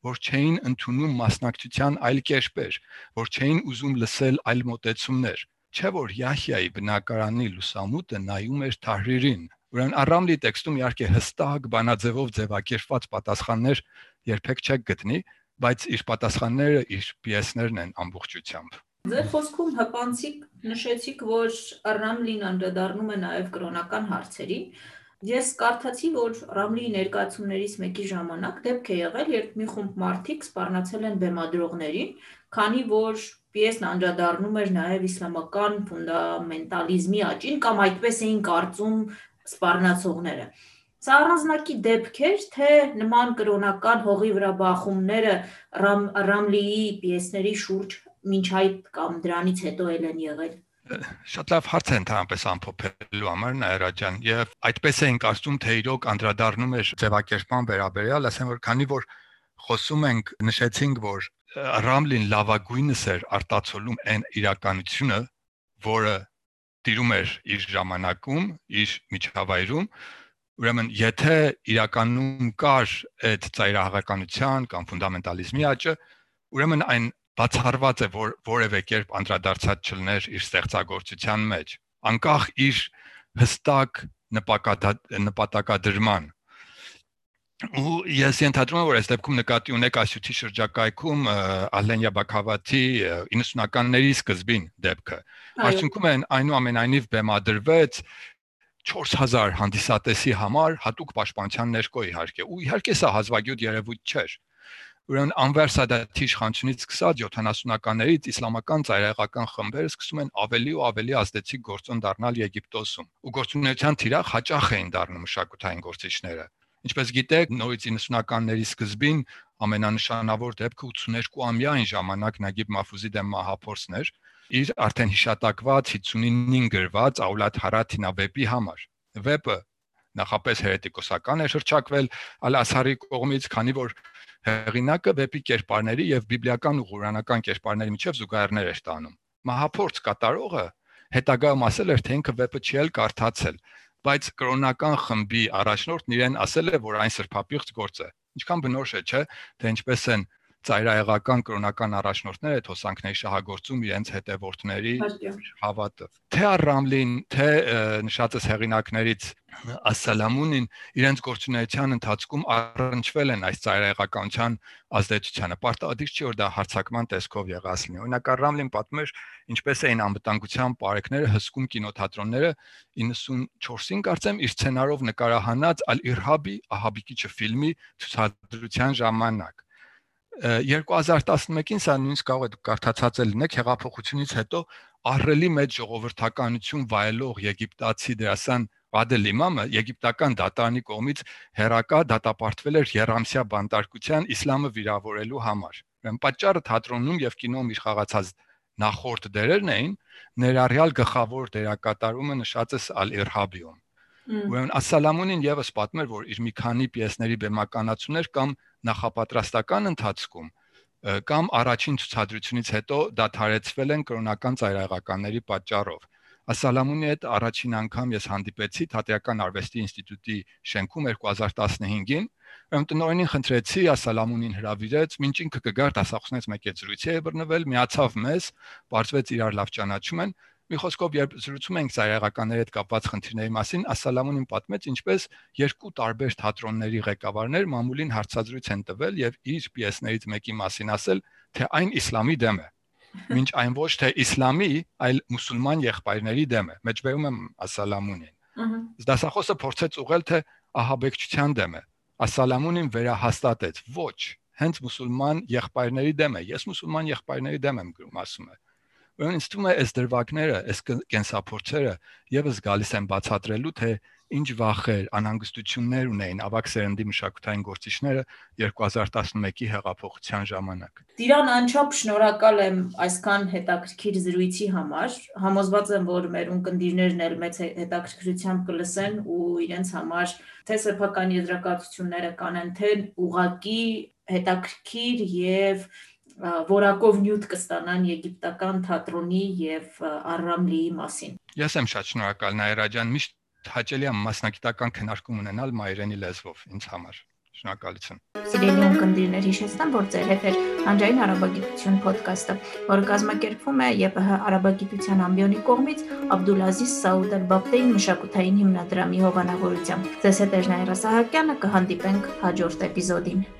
[0.02, 2.78] որ չէին ընդունում մասնակցության այլ կերպեր,
[3.22, 9.94] որ չէին ուզում լսել այլ մտեցումներ, չէ որ Յահյայի բնակարանի լուսամուտը նայում էր Թահրիրին, որն
[10.02, 13.78] Արամլի տեքստում իհարկե հստակ բանաձևով ձևակերպված պատասխաններ
[14.32, 15.22] երբեք չեք գտնի,
[15.62, 18.80] բայց իր պատասխանները իր պիեսներն են ամբողջությամբ։
[19.12, 20.42] Ձեր խոսքում հպանցիկ
[20.72, 21.54] նշեցիք, որ
[22.02, 24.66] Ռամլին անդրադառնում է նաև կրոնական հարցերին,
[25.22, 31.04] Ես կարդացի, որ Ռամլիի ներկայացումներից մեկի ժամանակ դեպք է եղել, երբ մի խումբ մարդիկ սպառնացել
[31.10, 32.08] են բեմադրողներին,
[32.56, 33.22] քանի որ
[33.54, 38.98] պիեսն անդրադառնում էր նաև իսլամական ֆունդամենտալիզմի աճին կամ այդպես էին կարծում
[39.52, 40.46] սպառնացողները։
[41.02, 42.70] Սա առանձնակի դեպք էր, թե
[43.02, 45.32] նման կրոնական հողի վրա բախումները
[45.82, 50.54] Ռամ, Ռամլիի պիեսների շուրջ ոչ այդ կամ դրանից հետո էլ են եղել
[51.32, 56.08] շատ լավ հարց է ընդհանրապես ամփոփելու համար Նաիրա ջան եւ այդպես էին կարծում թե իրոք
[56.12, 59.06] անդրադառնում էր ձևակերպման վերաբերյալ ասեմ որ քանի որ
[59.66, 61.28] խոսում ենք նշեցինք որ
[61.86, 65.20] Ռամլին լավագույնս էր արտացոլում այն իրականությունը
[65.86, 66.14] որը
[66.82, 68.46] տիրում էր իր ժամանակում
[68.82, 69.88] իր միջավայրում
[70.62, 71.36] ուրեմն եթե
[71.74, 72.92] իրականում կար
[73.30, 75.94] այդ ծայրահեղականության կամ ֆունդամենտալիզմի աճը
[76.56, 77.08] ուրեմն այն
[77.40, 81.74] բացառված է որ որևէ կերպ անդրադարձած չլներ իր ստեղծագործության մեջ
[82.12, 82.84] անկախ իր
[83.42, 84.04] հստակ
[84.38, 86.30] նպատակադրման
[87.62, 91.28] ու ես ենթադրում եմ որ այս դեպքում նկատի ունեք ասյութի շրջակայքում
[91.78, 92.82] Ալենյա Բաքավաթի
[93.36, 95.18] 90-ականների սկզբին դեպքը
[95.68, 98.00] արդյունքում են այնուամենայնիվ բեմադրվեց
[98.90, 104.34] 4000 հանդիսատեսի համար հատուկ պաշտպանության ներկո իհարկե ու իհարկե սա հազվագյուտ երևույթ չէր
[105.10, 111.64] Ուրեմն Անվեր Սադաթի իշխանությունից սկսած 70-ականներից իսլամական ծայրահեղական խմբերը սկսում են ավելի ու ավելի ազդեցիկ
[111.68, 116.46] գործոն դառնալ Եգիպտոսում։ Ու գործունեության թիրախ հաճախ էին դառնում մշակութային գործիչները։
[116.82, 119.18] Ինչպես գիտեք, նորից 90-ականների սկզբին
[119.66, 124.08] ամենանշանավոր դեպքը 82-ամյա այն ժամանակ Նագիբ Մաֆուզի դեմ մահափորձն էր,
[124.50, 128.84] իր արդեն հիշատակված 59-ին գրված Աուլատ Հարաթինա վեպի համար։
[129.26, 129.56] Վեպը
[130.22, 132.08] նախապես հերետիկոսական է շրջակվել
[132.48, 133.94] Ալ-Ասարի կողմից, քանի որ
[134.48, 139.14] հեղինակը վեպի կերպարների եւ բիբլիական ու ղուրանական կերպարների միջև զուգահեռներ էր տանում։
[139.48, 140.64] Մահափորձ կատարողը
[141.16, 143.56] հետագայում ասել էր, թե ինքը վեպը չի էլ կարդացել,
[144.02, 148.08] բայց կրոնական խմբի առաջնորդն իրեն ասել է, որ այն սրբապիղծ գործ է։
[148.42, 149.20] Ինչքան բնորոշ է, չէ,
[149.62, 150.24] թե ինչպես են
[150.68, 154.94] ծայրահեղական կրոնական առաջնորդները թոսանքների շահագործում իրենց հետևորդների
[155.62, 157.48] հավատը։ Թե Ռամլին, թե
[158.08, 159.30] նշածս հեղինակներից
[159.62, 164.54] Ասալամունին իրենց գործունեության ընթացքում առնչվել են այս ծայրահեղականության
[164.98, 169.12] ազդեցությանը։ Պարտադիր չի որ դա հարցակման տեսքով եղած լինի։ Օրինակ Ռամլին պատմում էր
[169.52, 172.52] ինչպես էին անվտանգության բարեկները հսկում կինոթատրոնները
[173.02, 179.62] 94-ին կարծեմ իր սցենարով նկարահանած Ալ-Իրհաբի ահաբիկիչը ֆիլմի ցուցադրության ժամանակ
[180.40, 184.60] 2011-ին սա նույնիսկ կարող է կարդացած լինեք հեղափոխությունից հետո
[185.12, 191.20] ահռելի մեծ ժողովրդականություն վայելող եգիպտացի դերասան Բադել Իմամը եգիպտական դատարանի կողմից
[191.60, 198.32] հերակա դատապարտվել էր Երամսիա բանտարկության իսլամը վիրավորելու համար։ Ուրեմն պատճառը թատրոնում եւ կինոում իր խաղացած
[198.82, 199.94] նախորդ դերերն էին
[200.42, 203.78] ներառյալ գլխավոր դերակատարումը նշածս Ալ-Իրհաբիում։
[204.22, 208.52] Ուրեմն Ասալամունին եւս պատմեր, որ իր մի քանի պիեսների բեմականացումներ կամ
[208.88, 210.48] նախապատրաստական ընթացքում
[211.32, 216.04] կամ առաջին ցուցադրությունից հետո դադարեցվել են կրոնական ծայրահեղականների պատճառով։
[216.52, 220.38] Ասալամունի հետ առաջին անգամ ես հանդիպեցի Թատերական արվեստի ինստիտուտի
[220.72, 222.24] շենքում 2015-ին,
[222.74, 228.48] ում տնօրենին խնդրեցի Ասալամունին հրավիրեց, ինչ ինքը կգար դասախոսներից մեկի զրույցի է բռնվել, միացավ մեզ,
[228.90, 230.34] բարձվեց իրար լավ ճանաչում են
[230.72, 235.26] Մի խոսքով, երբ զրուցում ենք ծայրահեղականների հետ կապված խնդիրների մասին, Ասալամունին պատմեց, ինչպես
[235.60, 241.20] երկու տարբեր թատրոնների ղեկավարներ մամուլին հարցազրույց են տվել եւ իր պիեսներից մեկի մասին ասել,
[241.52, 242.68] թե այն իսլամի դեմ է։
[243.36, 244.72] Մինչ այն ոչ թե իսլամի,
[245.04, 248.34] այլ մուսուլման եղբայրների դեմ է։ Մեջբերում եմ Ասալամունին։
[249.12, 250.38] Դասախոսը փորձեց ուղղել, թե
[250.80, 251.82] ահաբեկչության դեմ է։
[252.22, 253.84] Ասալամունին վերահաստատեց.
[253.92, 254.20] ոչ,
[254.62, 258.61] հենց մուսուլման եղբայրների դեմ է։ Ես մուսուլման եղբայրների դեմ եմ գրում, ասում է։
[259.20, 260.80] ինձ թվում է այս դրվագները, այս
[261.12, 261.94] կենսափորձերը
[262.32, 263.90] եւս գալիս են բացատրելու թե
[264.32, 268.22] ինչ վախեր, անհանգստություններ ունեին ավակ սերնդի մշակութային գործիչները
[268.62, 276.52] 2011-ի հեղափոխության ժամանակ։ Տիրան անչափ շնորհակալ եմ այսքան հետաքրքիր զրույցի համար։ Համոզված եմ, որ մեր
[276.56, 280.34] ունկնդիրներն էլ մեծ հետաքրքրությամբ կլսեն ու իրենց համար
[280.72, 282.90] թե սեփական եզրակացությունները կանեն, թե
[283.26, 283.84] ուղակի
[284.32, 285.86] հետաքրքիր եւ
[286.68, 290.00] որակով նյութ կստանան եգիպտական թատրոնի եւ
[290.36, 293.36] Արամլիի մասին։ Ես եմ շատ շնորհակալ Նայրա ջան, միշտ
[293.76, 297.20] հաճելի է մասնագիտական քննարկում ունենալ մայրենի լեզվով ինձ համար։
[297.52, 298.20] Շնորհակալություն։
[298.52, 300.52] Սիրելի ունկնդիրներ, հիշեցնեմ, որ ձեր հետ է
[300.92, 302.56] Անջային արաբագիտություն ոդկասթը,
[302.88, 306.04] որը կազմակերպվում է ԵՊՀ արաբագիտության ամբիոնի կողմից
[306.38, 313.50] Աբդուլազիզ Սաուդ Ալ-Բաբտեին մշակութային հիմնադրամի հովանավորությամբ։ Ձեզ հետ է Ժնայրա Սահակյանը, կհանդիպենք հաջորդ էպիզոդին։